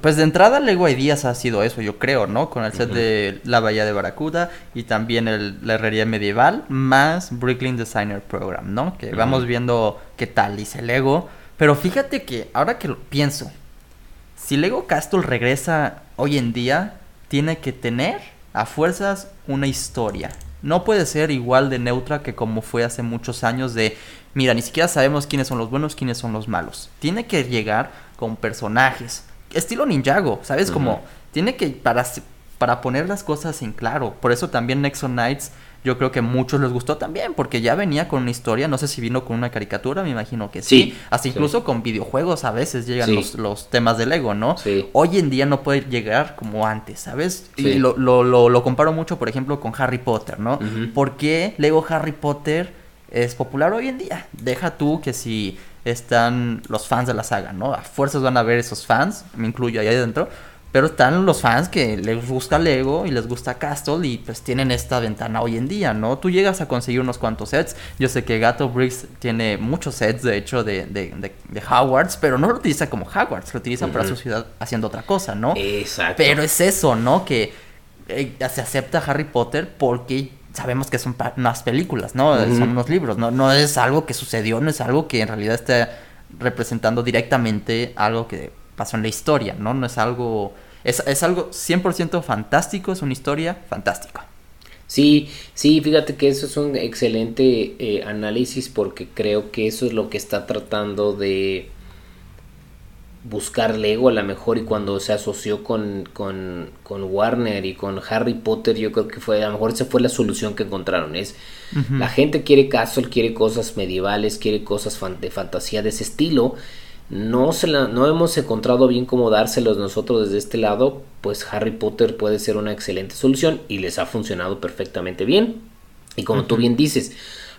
[0.00, 2.50] Pues de entrada Lego Ideas ha sido eso, yo creo, ¿no?
[2.50, 7.36] Con el set de la Bahía de Baracuda y también el, la herrería medieval, más
[7.38, 8.96] Brooklyn Designer Program, ¿no?
[8.96, 11.28] Que vamos viendo qué tal dice Lego.
[11.56, 13.50] Pero fíjate que ahora que lo pienso,
[14.36, 16.94] si Lego Castle regresa hoy en día,
[17.28, 18.20] tiene que tener
[18.52, 20.30] a fuerzas una historia.
[20.62, 23.96] No puede ser igual de neutra que como fue hace muchos años de,
[24.34, 26.88] mira, ni siquiera sabemos quiénes son los buenos, quiénes son los malos.
[27.00, 29.24] Tiene que llegar con personajes.
[29.54, 30.70] Estilo Ninjago, ¿sabes?
[30.70, 31.00] Como
[31.32, 32.04] tiene que, para,
[32.58, 34.14] para poner las cosas en claro.
[34.20, 35.52] Por eso también Nexo Knights
[35.84, 38.78] yo creo que a muchos les gustó también, porque ya venía con una historia, no
[38.78, 40.96] sé si vino con una caricatura, me imagino que sí.
[41.10, 44.54] Hasta incluso con videojuegos a veces llegan los, los, temas de Lego, ¿no?
[44.92, 47.50] Hoy en día no puede llegar como antes, ¿sabes?
[47.56, 50.60] Y lo, lo, lo, comparo mucho, por ejemplo, con Harry Potter, ¿no?
[50.94, 52.72] ¿Por qué Lego Harry Potter
[53.10, 54.26] es popular hoy en día?
[54.32, 57.74] Deja tú que si están los fans de la saga, ¿no?
[57.74, 60.28] A fuerzas van a ver esos fans, me incluyo ahí adentro
[60.72, 64.70] pero están los fans que les gusta Lego y les gusta Castle y pues tienen
[64.70, 66.18] esta ventana hoy en día, ¿no?
[66.18, 67.76] Tú llegas a conseguir unos cuantos sets.
[67.98, 72.38] Yo sé que Gato Briggs tiene muchos sets, de hecho, de, de, de, Howards, pero
[72.38, 75.52] no lo utiliza como Howards, lo utiliza para su ciudad haciendo otra cosa, ¿no?
[75.56, 76.14] Exacto.
[76.16, 77.26] Pero es eso, ¿no?
[77.26, 77.52] Que
[78.08, 82.36] eh, se acepta Harry Potter porque sabemos que son unas películas, ¿no?
[82.38, 83.30] Son unos libros, ¿no?
[83.30, 85.88] No es algo que sucedió, no es algo que en realidad esté
[86.38, 89.74] representando directamente algo que pasó en la historia, ¿no?
[89.74, 90.54] No es algo...
[90.84, 94.26] Es, es algo 100% fantástico, es una historia fantástica.
[94.88, 99.94] Sí, sí, fíjate que eso es un excelente eh, análisis porque creo que eso es
[99.94, 101.70] lo que está tratando de
[103.24, 108.00] buscar Lego a lo mejor y cuando se asoció con, con, con, Warner y con
[108.08, 111.14] Harry Potter yo creo que fue a lo mejor esa fue la solución que encontraron
[111.14, 111.36] es
[111.90, 116.54] la gente quiere castle quiere cosas medievales quiere cosas de fantasía de ese estilo.
[117.08, 121.72] No, se la, no hemos encontrado bien cómo dárselos nosotros desde este lado, pues Harry
[121.72, 125.56] Potter puede ser una excelente solución y les ha funcionado perfectamente bien.
[126.16, 127.12] Y como tú bien dices,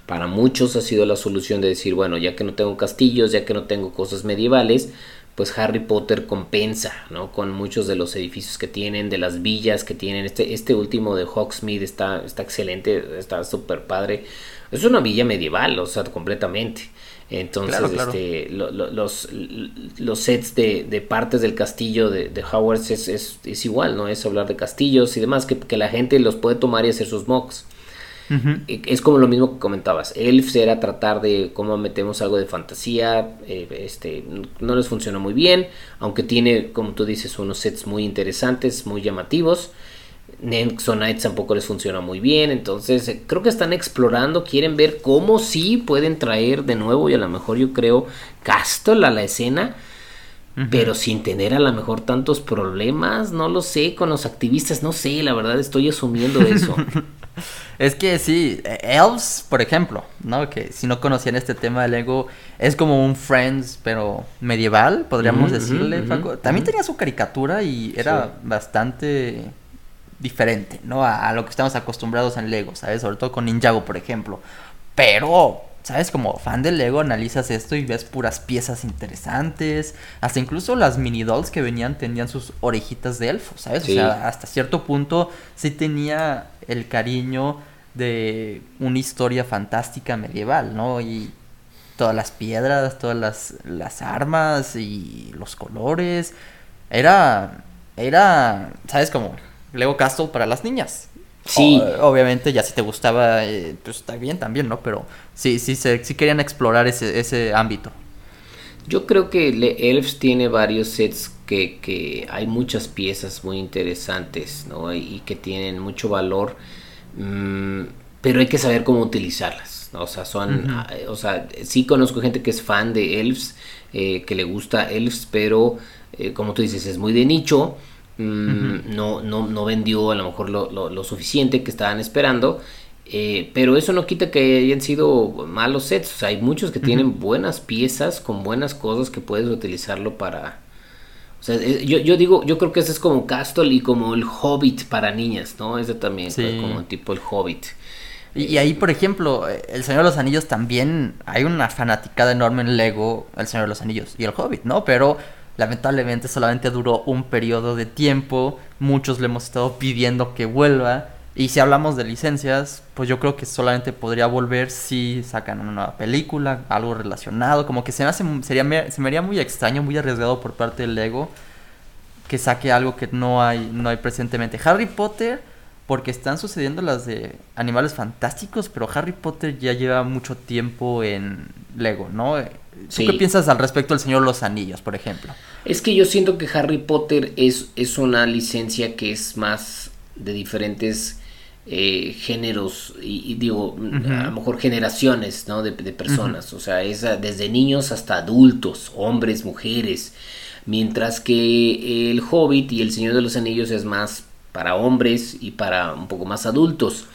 [0.08, 3.46] para muchos ha sido la solución de decir, bueno, ya que no tengo castillos, ya
[3.46, 4.90] que no tengo cosas medievales,
[5.36, 7.32] pues Harry Potter compensa, ¿no?
[7.32, 10.26] Con muchos de los edificios que tienen, de las villas que tienen.
[10.26, 14.26] Este, este último de Hogsmeade está, está excelente, está súper padre.
[14.72, 16.90] Es una villa medieval, o sea, completamente.
[17.30, 19.30] Entonces, este, los,
[19.98, 24.08] los sets de, partes del castillo de, de Howard es, es, igual, ¿no?
[24.08, 27.08] Es hablar de castillos y demás, que, que la gente los puede tomar y hacer
[27.08, 27.66] sus mocks.
[28.68, 30.14] Es como lo mismo que comentabas.
[30.16, 33.38] Elf era tratar de cómo metemos algo de fantasía.
[33.48, 34.24] Eh, este,
[34.60, 35.68] no les funciona muy bien.
[36.00, 39.72] Aunque tiene, como tú dices, unos sets muy interesantes, muy llamativos.
[40.42, 42.52] Nexonites tampoco les funciona muy bien.
[42.52, 47.14] Entonces, eh, creo que están explorando, quieren ver cómo sí pueden traer de nuevo y
[47.14, 48.08] a lo mejor yo creo
[48.44, 49.76] Castle a la escena.
[50.70, 54.92] Pero sin tener a lo mejor tantos problemas, no lo sé, con los activistas, no
[54.92, 56.76] sé, la verdad estoy asumiendo eso.
[57.80, 60.50] es que sí, Elves, por ejemplo, ¿no?
[60.50, 62.28] Que si no conocían este tema del Lego,
[62.60, 66.04] es como un Friends, pero medieval, podríamos decirle,
[66.42, 69.46] También tenía su caricatura y era bastante
[70.20, 71.04] diferente, ¿no?
[71.04, 73.02] A, a, lo que estamos acostumbrados en Lego, ¿sabes?
[73.02, 74.40] Sobre todo con Ninjago, por ejemplo.
[74.96, 76.12] Pero ¿sabes?
[76.12, 79.96] Como fan de Lego analizas esto y ves puras piezas interesantes.
[80.22, 83.84] Hasta incluso las mini dolls que venían tenían sus orejitas de elfo, ¿sabes?
[83.84, 87.60] O sea, hasta cierto punto sí tenía el cariño
[87.94, 91.02] de una historia fantástica medieval, ¿no?
[91.02, 91.32] Y
[91.98, 96.34] todas las piedras, todas las, las armas y los colores.
[96.90, 97.64] Era,
[97.98, 99.12] era, ¿sabes?
[99.12, 99.36] Como
[99.74, 101.10] Lego Castle para las niñas.
[101.46, 101.82] Sí.
[102.02, 104.80] obviamente, ya si te gustaba, eh, pues está bien también, ¿no?
[104.80, 107.92] Pero sí, sí, sí querían explorar ese, ese ámbito.
[108.88, 114.94] Yo creo que Elves tiene varios sets que, que hay muchas piezas muy interesantes, ¿no?
[114.94, 116.58] Y que tienen mucho valor,
[117.18, 117.84] mm,
[118.22, 120.04] pero hay que saber cómo utilizarlas, ¿no?
[120.04, 123.56] O sea, son, ah, o sea, sí conozco gente que es fan de Elves,
[123.94, 125.78] eh, que le gusta Elves, pero
[126.18, 127.78] eh, como tú dices, es muy de nicho
[128.18, 132.62] Mm, no, no, no vendió a lo mejor lo, lo, suficiente que estaban esperando.
[133.06, 136.14] Eh, pero eso no quita que hayan sido malos sets.
[136.14, 140.60] O sea, hay muchos que tienen buenas piezas con buenas cosas que puedes utilizarlo para.
[141.40, 144.14] O sea, eh, yo, yo digo, yo creo que ese es como Castle y como
[144.14, 145.78] el Hobbit para niñas, ¿no?
[145.78, 147.66] Ese también, como tipo el Hobbit.
[148.36, 152.78] Y, ahí, por ejemplo, El Señor de los Anillos también hay una fanaticada enorme en
[152.78, 154.86] Lego, El Señor de los Anillos y el Hobbit, ¿no?
[154.86, 155.18] Pero
[155.58, 161.10] Lamentablemente solamente duró un periodo de tiempo, muchos le hemos estado pidiendo que vuelva.
[161.36, 165.72] Y si hablamos de licencias, pues yo creo que solamente podría volver si sacan una
[165.72, 167.66] nueva película, algo relacionado.
[167.66, 170.84] Como que se me, hace, sería, se me haría muy extraño, muy arriesgado por parte
[170.84, 171.30] del Lego
[172.28, 174.60] que saque algo que no hay, no hay presentemente.
[174.64, 175.42] Harry Potter,
[175.86, 181.48] porque están sucediendo las de Animales Fantásticos, pero Harry Potter ya lleva mucho tiempo en
[181.78, 182.38] Lego, ¿no?
[182.90, 185.34] ¿Tú qué piensas al respecto del Señor de los Anillos, por ejemplo?
[185.66, 190.34] Es que yo siento que Harry Potter es, es una licencia que es más de
[190.34, 191.20] diferentes
[191.66, 195.64] eh, géneros y, digo, a lo mejor generaciones ¿no?
[195.64, 196.52] de, personas.
[196.54, 200.14] O sea, es desde niños hasta adultos, hombres, mujeres.
[200.66, 205.52] Mientras que el Hobbit y el Señor de los Anillos es más para hombres y
[205.52, 207.06] para un poco más adultos.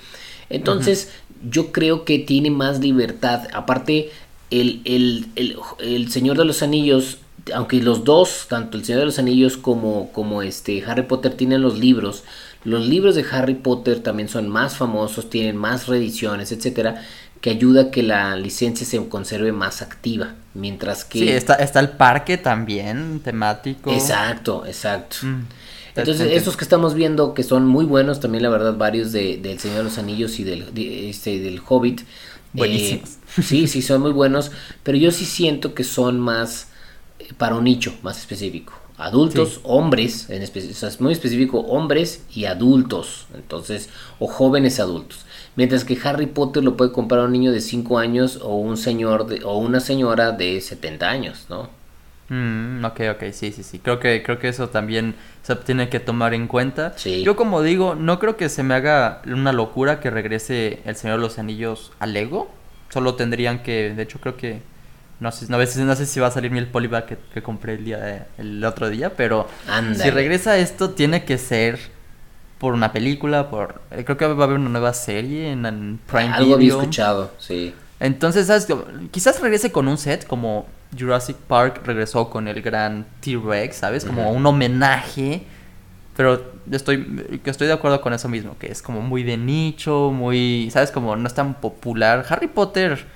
[0.51, 1.11] Entonces,
[1.49, 3.49] yo creo que tiene más libertad.
[3.53, 4.11] Aparte,
[4.51, 7.19] el, Señor de los Anillos,
[7.55, 11.63] aunque los dos, tanto el Señor de los Anillos como, como este Harry Potter tienen
[11.63, 12.25] los libros,
[12.65, 17.03] los libros de Harry Potter también son más famosos, tienen más reediciones, etcétera,
[17.41, 20.35] que ayuda a que la licencia se conserve más activa.
[20.55, 21.21] Mientras que.
[21.21, 23.93] Sí, está, está el parque también, temático.
[23.93, 25.19] Exacto, exacto.
[25.23, 25.45] Mm,
[25.95, 29.61] Entonces, estos que estamos viendo, que son muy buenos, también la verdad, varios de, del
[29.61, 32.03] Señor de los Anillos y del, este, del Hobbit,
[32.53, 33.19] Buenísimos.
[33.37, 34.51] Eh, sí, sí, son muy buenos,
[34.83, 36.69] pero yo sí siento que son más
[37.19, 38.75] eh, para un nicho más específico.
[38.97, 45.25] Adultos, hombres, en o sea, es muy específico, hombres y adultos, entonces, o jóvenes adultos.
[45.55, 49.29] Mientras que Harry Potter lo puede comprar un niño de 5 años o un señor
[49.29, 51.78] de, o una señora de 70 años, ¿no?
[52.29, 53.79] Mm, ok, ok, sí, sí, sí.
[53.79, 56.95] Creo que, creo que eso también se tiene que tomar en cuenta.
[56.97, 61.17] Yo como digo, no creo que se me haga una locura que regrese el Señor
[61.19, 62.51] de los Anillos a Lego.
[62.91, 64.61] Solo tendrían que, de hecho creo que,
[65.21, 67.85] no sé, no, no sé si va a salir mi el polybag que, compré el,
[67.85, 69.49] día el otro día, pero
[69.95, 71.79] si regresa esto tiene que ser
[72.59, 73.81] por una película, por...
[73.91, 77.75] Creo que va a haber una nueva serie en, Prime Algo había escuchado, sí.
[78.01, 78.67] Entonces, ¿sabes?
[79.11, 84.05] Quizás regrese con un set como Jurassic Park regresó con el gran T-Rex, ¿sabes?
[84.05, 85.43] Como un homenaje.
[86.17, 90.69] Pero estoy, estoy de acuerdo con eso mismo, que es como muy de nicho, muy,
[90.73, 90.91] ¿sabes?
[90.91, 92.25] Como no es tan popular.
[92.29, 93.07] Harry Potter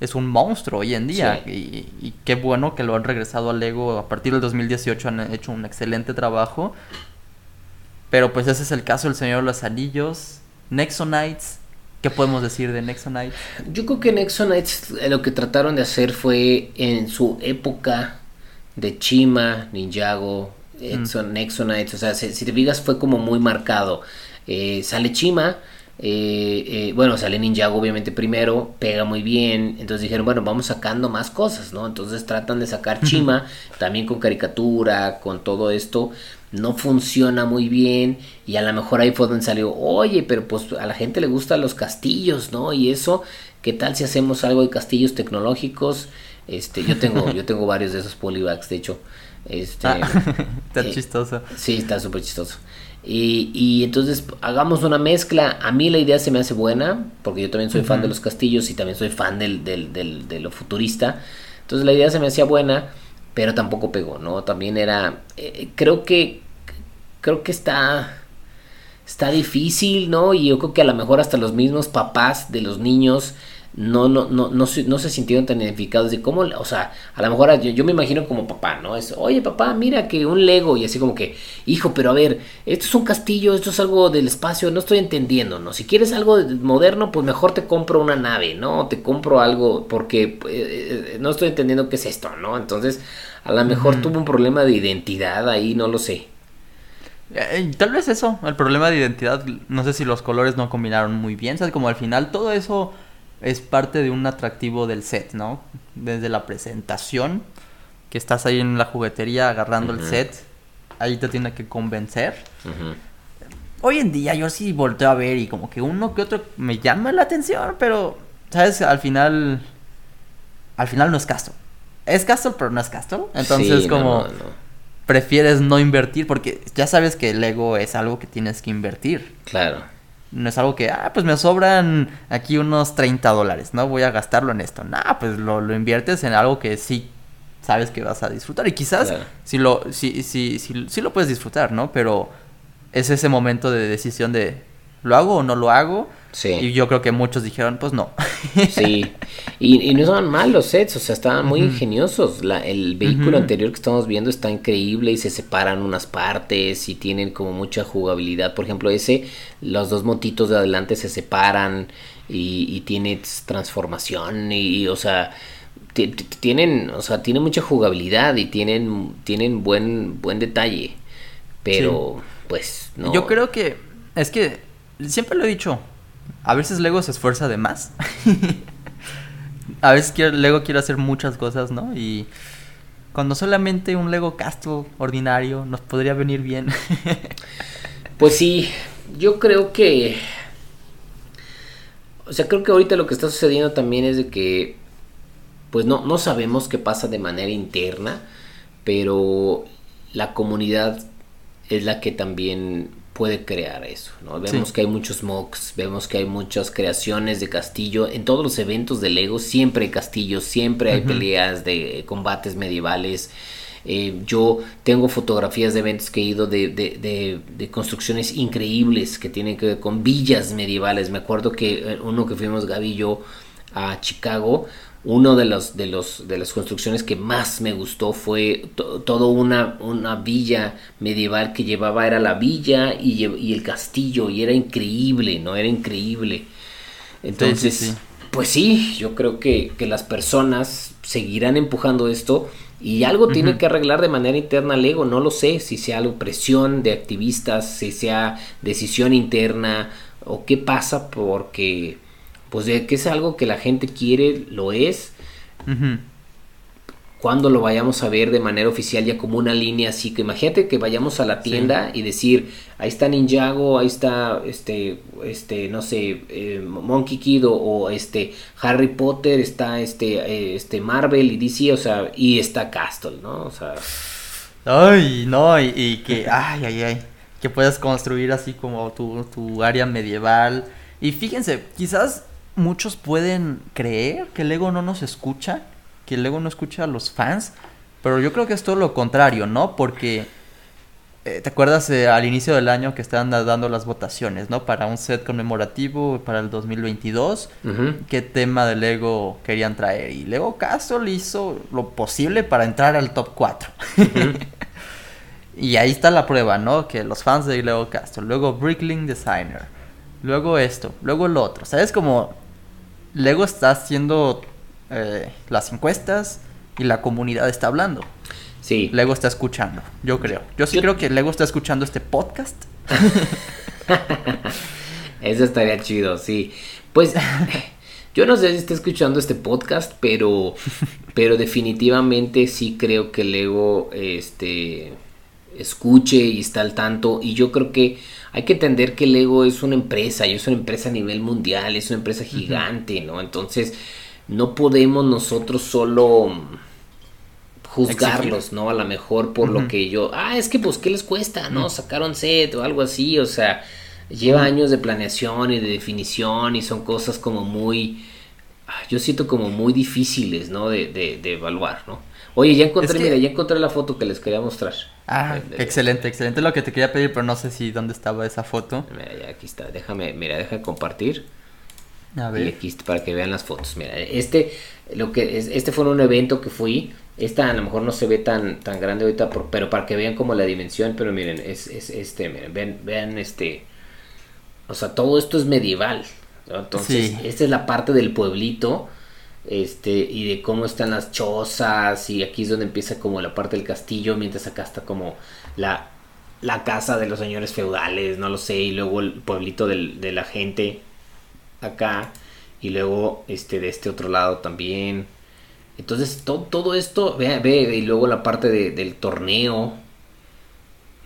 [0.00, 1.42] es un monstruo hoy en día.
[1.46, 3.98] Y, qué bueno que lo han regresado a Lego.
[3.98, 6.72] A partir del 2018 han hecho un excelente trabajo.
[8.10, 10.40] Pero pues ese es el caso del Señor de los Anillos.
[10.70, 11.58] Nexonites
[12.02, 13.38] ¿Qué podemos decir de Nexonites?
[13.72, 18.18] Yo creo que Nexonites eh, lo que trataron de hacer fue en su época
[18.74, 21.32] de Chima, Ninjago, mm.
[21.32, 24.02] Nexonites, o sea, si, te fijas fue como muy marcado.
[24.48, 25.58] Eh, sale Chima,
[26.00, 31.30] eh, bueno, sale Ninjago obviamente primero, pega muy bien, entonces dijeron, bueno, vamos sacando más
[31.30, 31.86] cosas, ¿no?
[31.86, 33.46] Entonces tratan de sacar Chima,
[33.78, 36.10] también con caricatura, con todo esto,
[36.52, 40.72] no funciona muy bien y a lo mejor ahí fue donde salió, oye, pero pues
[40.72, 42.72] a la gente le gustan los castillos, ¿no?
[42.72, 43.22] Y eso,
[43.62, 46.08] ¿qué tal si hacemos algo de castillos tecnológicos?
[46.46, 48.98] Este, yo tengo, yo tengo varios de esos polybags, de hecho.
[49.48, 50.00] Este, ah,
[50.68, 51.42] está eh, chistoso.
[51.56, 52.58] Sí, está súper chistoso.
[53.04, 55.58] Y, y, entonces hagamos una mezcla.
[55.60, 58.20] A mí la idea se me hace buena, porque yo también soy fan de los
[58.20, 61.20] castillos y también soy fan del, del, del, de lo futurista.
[61.62, 62.90] Entonces la idea se me hacía buena,
[63.34, 64.44] pero tampoco pegó, ¿no?
[64.44, 66.42] También era, eh, creo que
[67.20, 68.18] creo que está
[69.06, 70.34] está difícil, ¿no?
[70.34, 73.34] Y yo creo que a lo mejor hasta los mismos papás de los niños
[73.74, 77.22] no, no, no, no, se, no se sintieron tan identificados de cómo, o sea, a
[77.22, 78.96] lo mejor yo, me imagino como papá, ¿no?
[78.96, 82.40] Es, oye papá, mira que un Lego y así como que, hijo, pero a ver,
[82.66, 85.72] esto es un castillo, esto es algo del espacio, no estoy entendiendo, ¿no?
[85.72, 88.88] Si quieres algo moderno, pues mejor te compro una nave, ¿no?
[88.88, 92.58] Te compro algo porque eh, eh, no estoy entendiendo qué es esto, ¿no?
[92.58, 93.00] Entonces,
[93.44, 96.28] a lo mejor tuvo un problema de identidad ahí, no lo sé.
[97.34, 101.14] Eh, tal vez eso, el problema de identidad, no sé si los colores no combinaron
[101.14, 101.72] muy bien, ¿sabes?
[101.72, 102.92] Como al final todo eso
[103.42, 105.60] es parte de un atractivo del set, ¿no?
[105.94, 107.42] Desde la presentación,
[108.08, 110.44] que estás ahí en la juguetería agarrando el set,
[110.98, 112.34] ahí te tiene que convencer.
[113.80, 116.78] Hoy en día yo sí volteo a ver y como que uno que otro me
[116.78, 118.16] llama la atención, pero,
[118.50, 118.80] ¿sabes?
[118.80, 119.60] Al final,
[120.76, 121.54] al final no es Castle.
[122.06, 123.24] Es Castle, pero no es Castle.
[123.34, 124.26] Entonces como...
[125.06, 129.34] Prefieres no invertir porque ya sabes que el ego es algo que tienes que invertir.
[129.44, 129.82] Claro.
[130.32, 133.86] No es algo que, ah, pues me sobran aquí unos 30 dólares, ¿no?
[133.86, 134.82] Voy a gastarlo en esto.
[134.82, 137.10] Nah, pues lo, lo inviertes en algo que sí
[137.62, 138.66] sabes que vas a disfrutar.
[138.66, 139.12] Y quizás
[139.44, 141.92] si lo, si, si, si, si, lo puedes disfrutar, ¿no?
[141.92, 142.30] Pero
[142.92, 144.62] es ese momento de decisión de,
[145.02, 146.08] ¿lo hago o no lo hago?
[146.32, 146.48] Sí.
[146.48, 148.10] Y yo creo que muchos dijeron, pues no.
[148.70, 149.12] Sí.
[149.58, 152.44] Y, no son malos sets, o sea, estaban muy ingeniosos.
[152.44, 156.94] La, el vehículo anterior que estamos viendo está increíble y se separan unas partes y
[156.94, 158.54] tienen como mucha jugabilidad.
[158.54, 159.28] Por ejemplo, ese,
[159.60, 161.88] los dos motitos de adelante se separan
[162.28, 165.32] y, y tiene transformación y, o sea,
[165.92, 170.94] tienen, o sea, tienen mucha jugabilidad y tienen, tienen buen, buen detalle.
[171.62, 173.12] Pero, pues, no.
[173.12, 173.76] Yo creo que,
[174.14, 174.58] es que,
[175.00, 175.78] siempre lo he dicho,
[176.44, 177.92] a veces Lego se esfuerza de más.
[179.80, 181.92] a veces Lego quiere hacer muchas cosas, ¿no?
[181.94, 182.26] Y
[183.12, 186.68] cuando solamente un Lego Castle ordinario nos podría venir bien.
[188.18, 188.70] pues sí,
[189.18, 190.16] yo creo que...
[192.26, 194.76] O sea, creo que ahorita lo que está sucediendo también es de que...
[195.70, 198.20] Pues no, no sabemos qué pasa de manera interna,
[198.84, 199.64] pero
[200.12, 201.02] la comunidad
[201.70, 204.40] es la que también puede crear eso, ¿no?
[204.40, 208.58] Vemos que hay muchos mocks, vemos que hay muchas creaciones de castillo, en todos los
[208.58, 213.30] eventos de Lego siempre hay castillos, siempre hay peleas de combates medievales,
[213.84, 219.28] eh, yo tengo fotografías de eventos que he ido de, de, de, construcciones increíbles que
[219.28, 222.94] tienen que ver con villas medievales, me acuerdo que eh, uno que fuimos Gaby y
[222.94, 223.22] yo
[223.74, 224.66] a Chicago,
[225.04, 229.76] uno de los de los de las construcciones que más me gustó fue todo una,
[229.80, 235.40] una villa medieval que llevaba era la villa y, y, el castillo y era increíble
[235.40, 236.44] no era increíble.
[237.22, 237.96] Entonces
[238.30, 242.48] pues sí yo creo que, que, las personas seguirán empujando esto
[242.80, 246.14] y algo tiene que arreglar de manera interna Lego no lo sé si sea algo
[246.14, 249.90] presión de activistas si sea decisión interna
[250.24, 251.98] o qué pasa porque
[252.52, 255.12] pues de que es algo que la gente quiere, lo es.
[257.18, 260.68] Cuando lo vayamos a ver de manera oficial ya como una línea así, que imagínate
[260.68, 265.80] que vayamos a la tienda y decir, ahí está Ninjago, ahí está este, este, no
[265.80, 271.72] sé, eh, Monkey Kid o, este Harry Potter, está este, eh, este Marvel y DC,
[271.72, 273.44] o sea, y está Castle, ¿no?
[273.44, 273.76] O sea.
[274.66, 277.02] Ay, no, y, que, ay, ay, ay,
[277.40, 280.66] que puedas construir así como tu, tu área medieval.
[281.00, 282.24] Y fíjense, quizás
[282.54, 285.62] muchos pueden creer que el ego no nos escucha,
[286.06, 287.52] que el ego no escucha a los fans,
[288.02, 289.76] pero yo creo que es todo lo contrario, ¿no?
[289.76, 290.26] Porque
[291.24, 294.64] eh, te acuerdas eh, al inicio del año que estaban dando las votaciones, ¿no?
[294.66, 297.48] Para un set conmemorativo para el 2022,
[298.08, 300.10] qué tema del Lego querían traer.
[300.10, 303.70] Y Lego Castle hizo lo posible para entrar al top 4.
[305.56, 306.88] y ahí está la prueba, ¿no?
[306.88, 309.66] Que los fans de Lego Castle, luego Brickling Designer,
[310.22, 311.64] luego esto, luego el otro.
[311.64, 311.92] ¿Sabes?
[311.92, 312.34] Como
[313.14, 314.42] Lego está haciendo
[314.90, 316.40] eh, las encuestas
[316.78, 318.02] y la comunidad está hablando.
[318.60, 318.90] Sí.
[318.92, 320.42] Lego está escuchando, yo creo.
[320.56, 322.56] Yo sí creo que Lego está escuchando este podcast.
[325.20, 326.52] Eso estaría chido, sí.
[326.92, 327.14] Pues
[328.14, 330.54] yo no sé si está escuchando este podcast, pero
[331.14, 334.92] pero definitivamente sí creo que Lego este
[335.58, 337.98] escuche y está al tanto y yo creo que
[338.32, 341.76] hay que entender que Lego es una empresa y es una empresa a nivel mundial,
[341.76, 343.20] es una empresa gigante, ¿no?
[343.20, 343.74] Entonces
[344.28, 346.32] no podemos nosotros solo
[347.68, 348.70] juzgarlos, ¿no?
[348.70, 351.70] A lo mejor por lo que yo, ah, es que pues, ¿qué les cuesta, no?
[351.70, 353.64] Sacaron set o algo así, o sea,
[354.08, 358.04] lleva años de planeación y de definición y son cosas como muy
[358.88, 360.68] yo siento como muy difíciles, ¿no?
[360.68, 362.00] De, de, de evaluar, ¿no?
[362.34, 364.72] Oye, ya encontré, mira, ya encontré la foto que les quería mostrar.
[365.06, 368.42] Ah, excelente, excelente lo que te quería pedir, pero no sé si dónde estaba esa
[368.42, 368.86] foto.
[368.90, 369.64] Mira, ya aquí está.
[369.68, 371.26] Déjame, mira, déjame compartir.
[372.16, 372.46] A ver.
[372.46, 373.76] Y aquí para que vean las fotos.
[373.76, 374.52] Mira, este,
[374.94, 376.94] lo que es, este fue un evento que fui.
[377.18, 380.14] Esta a lo mejor no se ve tan, tan grande ahorita, pero para que vean
[380.14, 380.94] como la dimensión.
[380.96, 383.66] Pero miren, es, es este, miren, vean, vean este.
[384.68, 386.04] O sea, todo esto es medieval.
[386.48, 388.88] Entonces, esta es la parte del pueblito
[389.46, 393.56] este y de cómo están las chozas y aquí es donde empieza como la parte
[393.56, 395.16] del castillo mientras acá está como
[395.56, 395.88] la,
[396.42, 400.24] la casa de los señores feudales no lo sé y luego el pueblito de la
[400.24, 400.80] gente
[401.60, 402.12] acá
[402.62, 405.06] y luego este de este otro lado también.
[405.76, 409.74] Entonces todo esto ve, ve y luego la parte del torneo.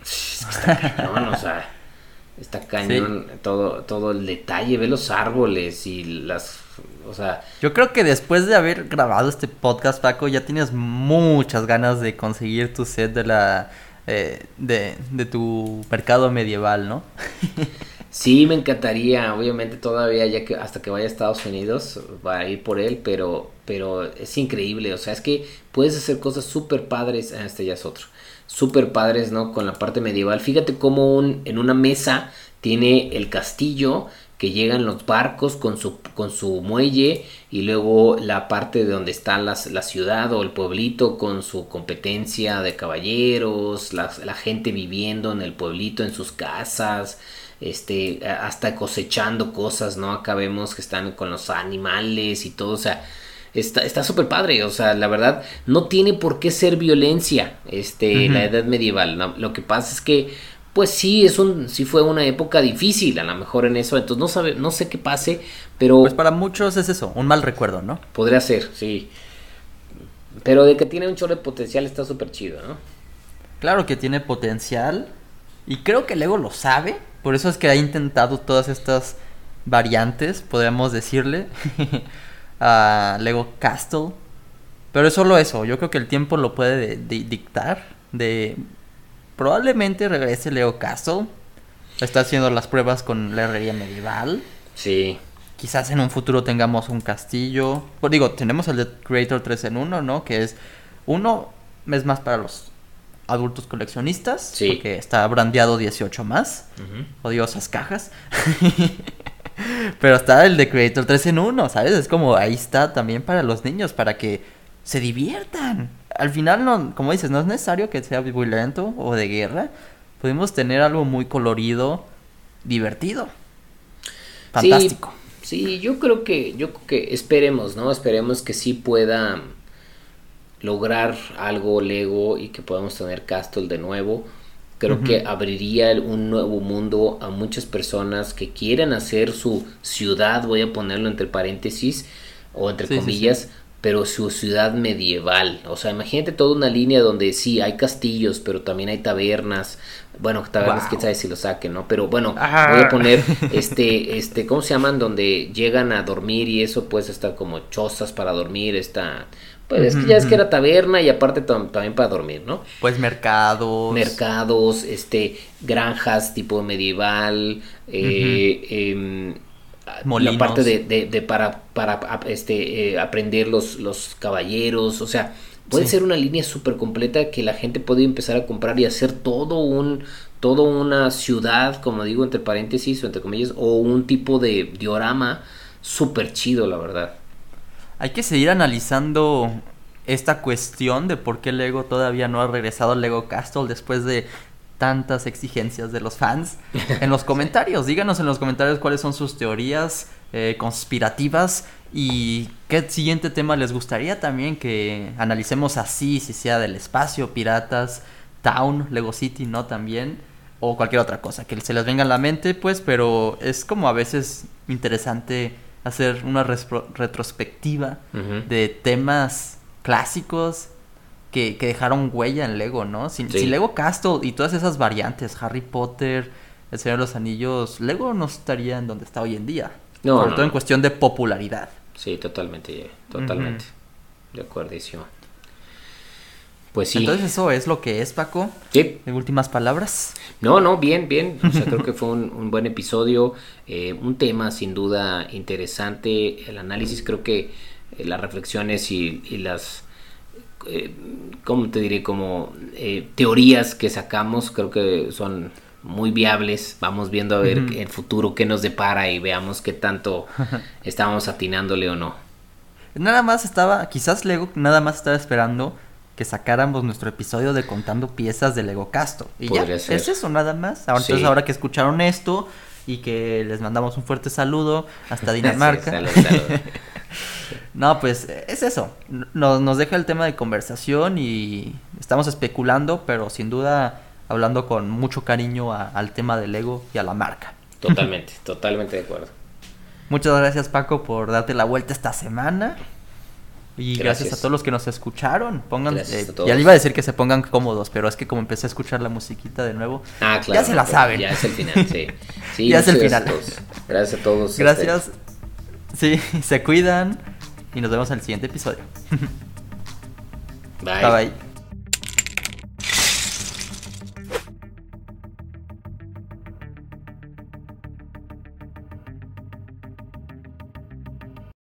[0.01, 1.73] Está cañón o sea
[2.39, 4.77] está cañón todo todo el detalle.
[4.77, 6.59] Ve los árboles y las
[7.07, 7.41] o sea...
[7.61, 12.15] Yo creo que después de haber grabado este podcast, Paco, ya tienes muchas ganas de
[12.15, 13.71] conseguir tu set de la...
[14.09, 17.03] Eh, de, de tu mercado medieval, ¿no?
[18.09, 22.47] sí, me encantaría, obviamente todavía, ya que hasta que vaya a Estados Unidos, va a
[22.47, 26.87] ir por él, pero, pero es increíble, o sea, es que puedes hacer cosas súper
[26.87, 28.05] padres, ah, este ya es otro,
[28.45, 29.51] súper padres, ¿no?
[29.51, 30.39] Con la parte medieval.
[30.39, 34.07] Fíjate cómo un, en una mesa tiene el castillo
[34.37, 39.11] que llegan los barcos con su, con su muelle y luego la parte de donde
[39.11, 45.41] está la, ciudad o el pueblito con su competencia de caballeros, la, gente viviendo en
[45.41, 47.19] el pueblito en sus casas,
[47.61, 50.11] este, hasta cosechando cosas, ¿no?
[50.11, 53.03] Acá vemos que están con los animales y todo, o sea,
[53.55, 58.45] está súper padre, o sea, la verdad, no tiene por qué ser violencia, este, la
[58.45, 60.29] edad medieval, lo que pasa es que
[60.77, 64.19] pues sí, es un, sí fue una época difícil a lo mejor en eso, entonces
[64.19, 65.41] no sabe, no sé qué pase,
[65.79, 66.01] pero...
[66.01, 67.99] Pues para muchos es eso, un mal recuerdo, ¿no?
[68.13, 69.09] Podría ser, sí.
[70.43, 72.77] Pero de que tiene un chorro de potencial está súper chido, ¿no?
[73.59, 75.07] Claro que tiene potencial
[75.65, 79.15] y creo que Lego lo sabe, por eso es que ha intentado todas estas
[79.65, 81.47] variantes, podríamos decirle,
[82.59, 84.09] a Lego Castle.
[84.91, 88.57] Pero es solo eso, yo creo que el tiempo lo puede dictar, de
[89.37, 91.27] Probablemente regrese Leo Castle.
[92.01, 94.41] Está haciendo las pruebas con la herrería medieval.
[94.75, 95.19] Sí.
[95.55, 97.83] Quizás en un futuro tengamos un castillo.
[98.01, 100.23] Pues digo, tenemos el de Creator 3 en 1, ¿no?
[100.23, 100.55] Que es
[101.05, 101.53] uno
[101.89, 102.71] es más para los
[103.27, 104.41] adultos coleccionistas.
[104.41, 104.73] Sí.
[104.73, 106.65] Porque está brandeado 18 más.
[107.21, 108.11] Odiosas cajas.
[109.99, 111.93] Pero está el de Creator 3 en 1, ¿sabes?
[111.93, 114.43] Es como ahí está también para los niños, para que
[114.83, 119.27] se diviertan al final, no, como dices, no es necesario que sea violento o de
[119.27, 119.69] guerra.
[120.21, 122.05] Podemos tener algo muy colorido,
[122.63, 123.29] divertido.
[124.51, 125.13] Fantástico.
[125.43, 127.91] Sí, yo creo que, yo creo que esperemos, ¿no?
[127.91, 129.41] Esperemos que sí pueda
[130.61, 134.25] lograr algo Lego y que podamos tener Castle de nuevo.
[134.79, 140.61] Creo que abriría un nuevo mundo a muchas personas que quieran hacer su ciudad, voy
[140.61, 142.05] a ponerlo entre paréntesis
[142.53, 143.49] o entre comillas,
[143.87, 145.61] pero su ciudad medieval.
[145.65, 149.79] O sea, imagínate toda una línea donde sí hay castillos, pero también hay tabernas.
[150.19, 151.87] Bueno, tabernas, quién sabe si lo saquen, ¿no?
[151.87, 153.23] Pero bueno, voy a poner
[153.53, 154.99] este, este, ¿cómo se llaman?
[154.99, 159.27] Donde llegan a dormir y eso pues está como chozas para dormir, está...
[159.69, 162.63] Pues es que ya es que era taberna y aparte también para dormir, ¿no?
[162.81, 163.93] Pues mercados.
[163.93, 169.37] Mercados, este, granjas tipo medieval, eh,
[170.19, 175.33] la parte de, para, para este, eh, aprender los, los caballeros, o sea,
[175.69, 179.11] puede ser una línea súper completa que la gente puede empezar a comprar y hacer
[179.11, 180.03] todo un
[180.39, 185.43] todo una ciudad, como digo entre paréntesis o entre comillas, o un tipo de diorama
[185.81, 187.15] súper chido, la verdad.
[187.99, 189.51] Hay que seguir analizando
[190.05, 194.27] esta cuestión de por qué Lego todavía no ha regresado al Lego Castle después de
[194.77, 196.57] tantas exigencias de los fans
[197.01, 197.85] en los comentarios.
[197.85, 203.71] Díganos en los comentarios cuáles son sus teorías eh, conspirativas y qué siguiente tema les
[203.71, 208.03] gustaría también que analicemos así, si sea del espacio, piratas,
[208.41, 209.65] Town, Lego City, ¿no?
[209.65, 210.19] También,
[210.59, 213.87] o cualquier otra cosa que se les venga a la mente, pues, pero es como
[213.87, 217.99] a veces interesante hacer una retrospectiva
[218.49, 220.69] de temas clásicos
[221.57, 223.09] que, dejaron huella en Lego, ¿no?
[223.09, 226.31] Sin, Lego Castle y todas esas variantes, Harry Potter,
[226.71, 229.71] El Señor de los Anillos, Lego no estaría en donde está hoy en día.
[230.03, 231.69] No, sobre todo en cuestión de popularidad.
[231.95, 233.65] Sí, totalmente, totalmente.
[234.33, 235.05] De acuerdísimo.
[236.73, 236.99] Pues sí.
[236.99, 238.51] Entonces eso es lo que es, Paco.
[238.71, 238.99] Sí.
[239.05, 240.13] En últimas palabras.
[240.41, 241.39] No, no, bien, bien.
[241.43, 243.33] O sea, creo que fue un, buen episodio.
[243.65, 246.47] Eh, un tema sin duda interesante.
[246.47, 247.51] El análisis, creo que
[247.97, 249.85] eh, las reflexiones y, las...
[250.67, 250.93] Eh,
[251.43, 252.03] ¿Cómo te diré?
[252.03, 255.51] Como eh, teorías que sacamos, creo que son
[255.83, 256.77] muy viables.
[256.79, 260.27] Vamos viendo a ver el futuro qué nos depara y veamos qué tanto
[260.83, 262.15] estábamos atinándole o no.
[262.95, 265.75] Nada más estaba, quizás Lego nada más estaba esperando
[266.15, 269.29] que sacáramos nuestro episodio de contando piezas de Lego Casto.
[269.39, 270.89] Y ya, es eso nada más.
[270.89, 272.49] Ahora, Entonces ahora que escucharon esto
[272.87, 276.01] y que les mandamos un fuerte saludo hasta Dinamarca.
[277.73, 278.95] no, pues es eso.
[279.33, 284.89] Nos, nos deja el tema de conversación y estamos especulando, pero sin duda hablando con
[284.89, 287.53] mucho cariño al tema del Lego y a la marca.
[287.79, 289.27] Totalmente, totalmente de acuerdo.
[290.09, 292.77] Muchas gracias Paco por darte la vuelta esta semana.
[293.77, 295.61] Y gracias, a todos los que nos escucharon.
[295.61, 298.41] Pongan, eh, ya le iba a decir que se pongan cómodos, pero es que como
[298.41, 301.19] empecé a escuchar la musiquita de nuevo, ah, ya se la saben.
[301.19, 302.07] Ya es el final, sí.
[302.55, 303.25] sí ya es el final.
[303.87, 304.51] Gracias a todos.
[304.51, 304.63] Este.
[304.63, 305.11] Gracias.
[305.95, 307.19] Sí, se cuidan
[307.75, 308.79] y nos vemos en el siguiente episodio.
[310.81, 311.01] bye.
[311.01, 311.46] bye.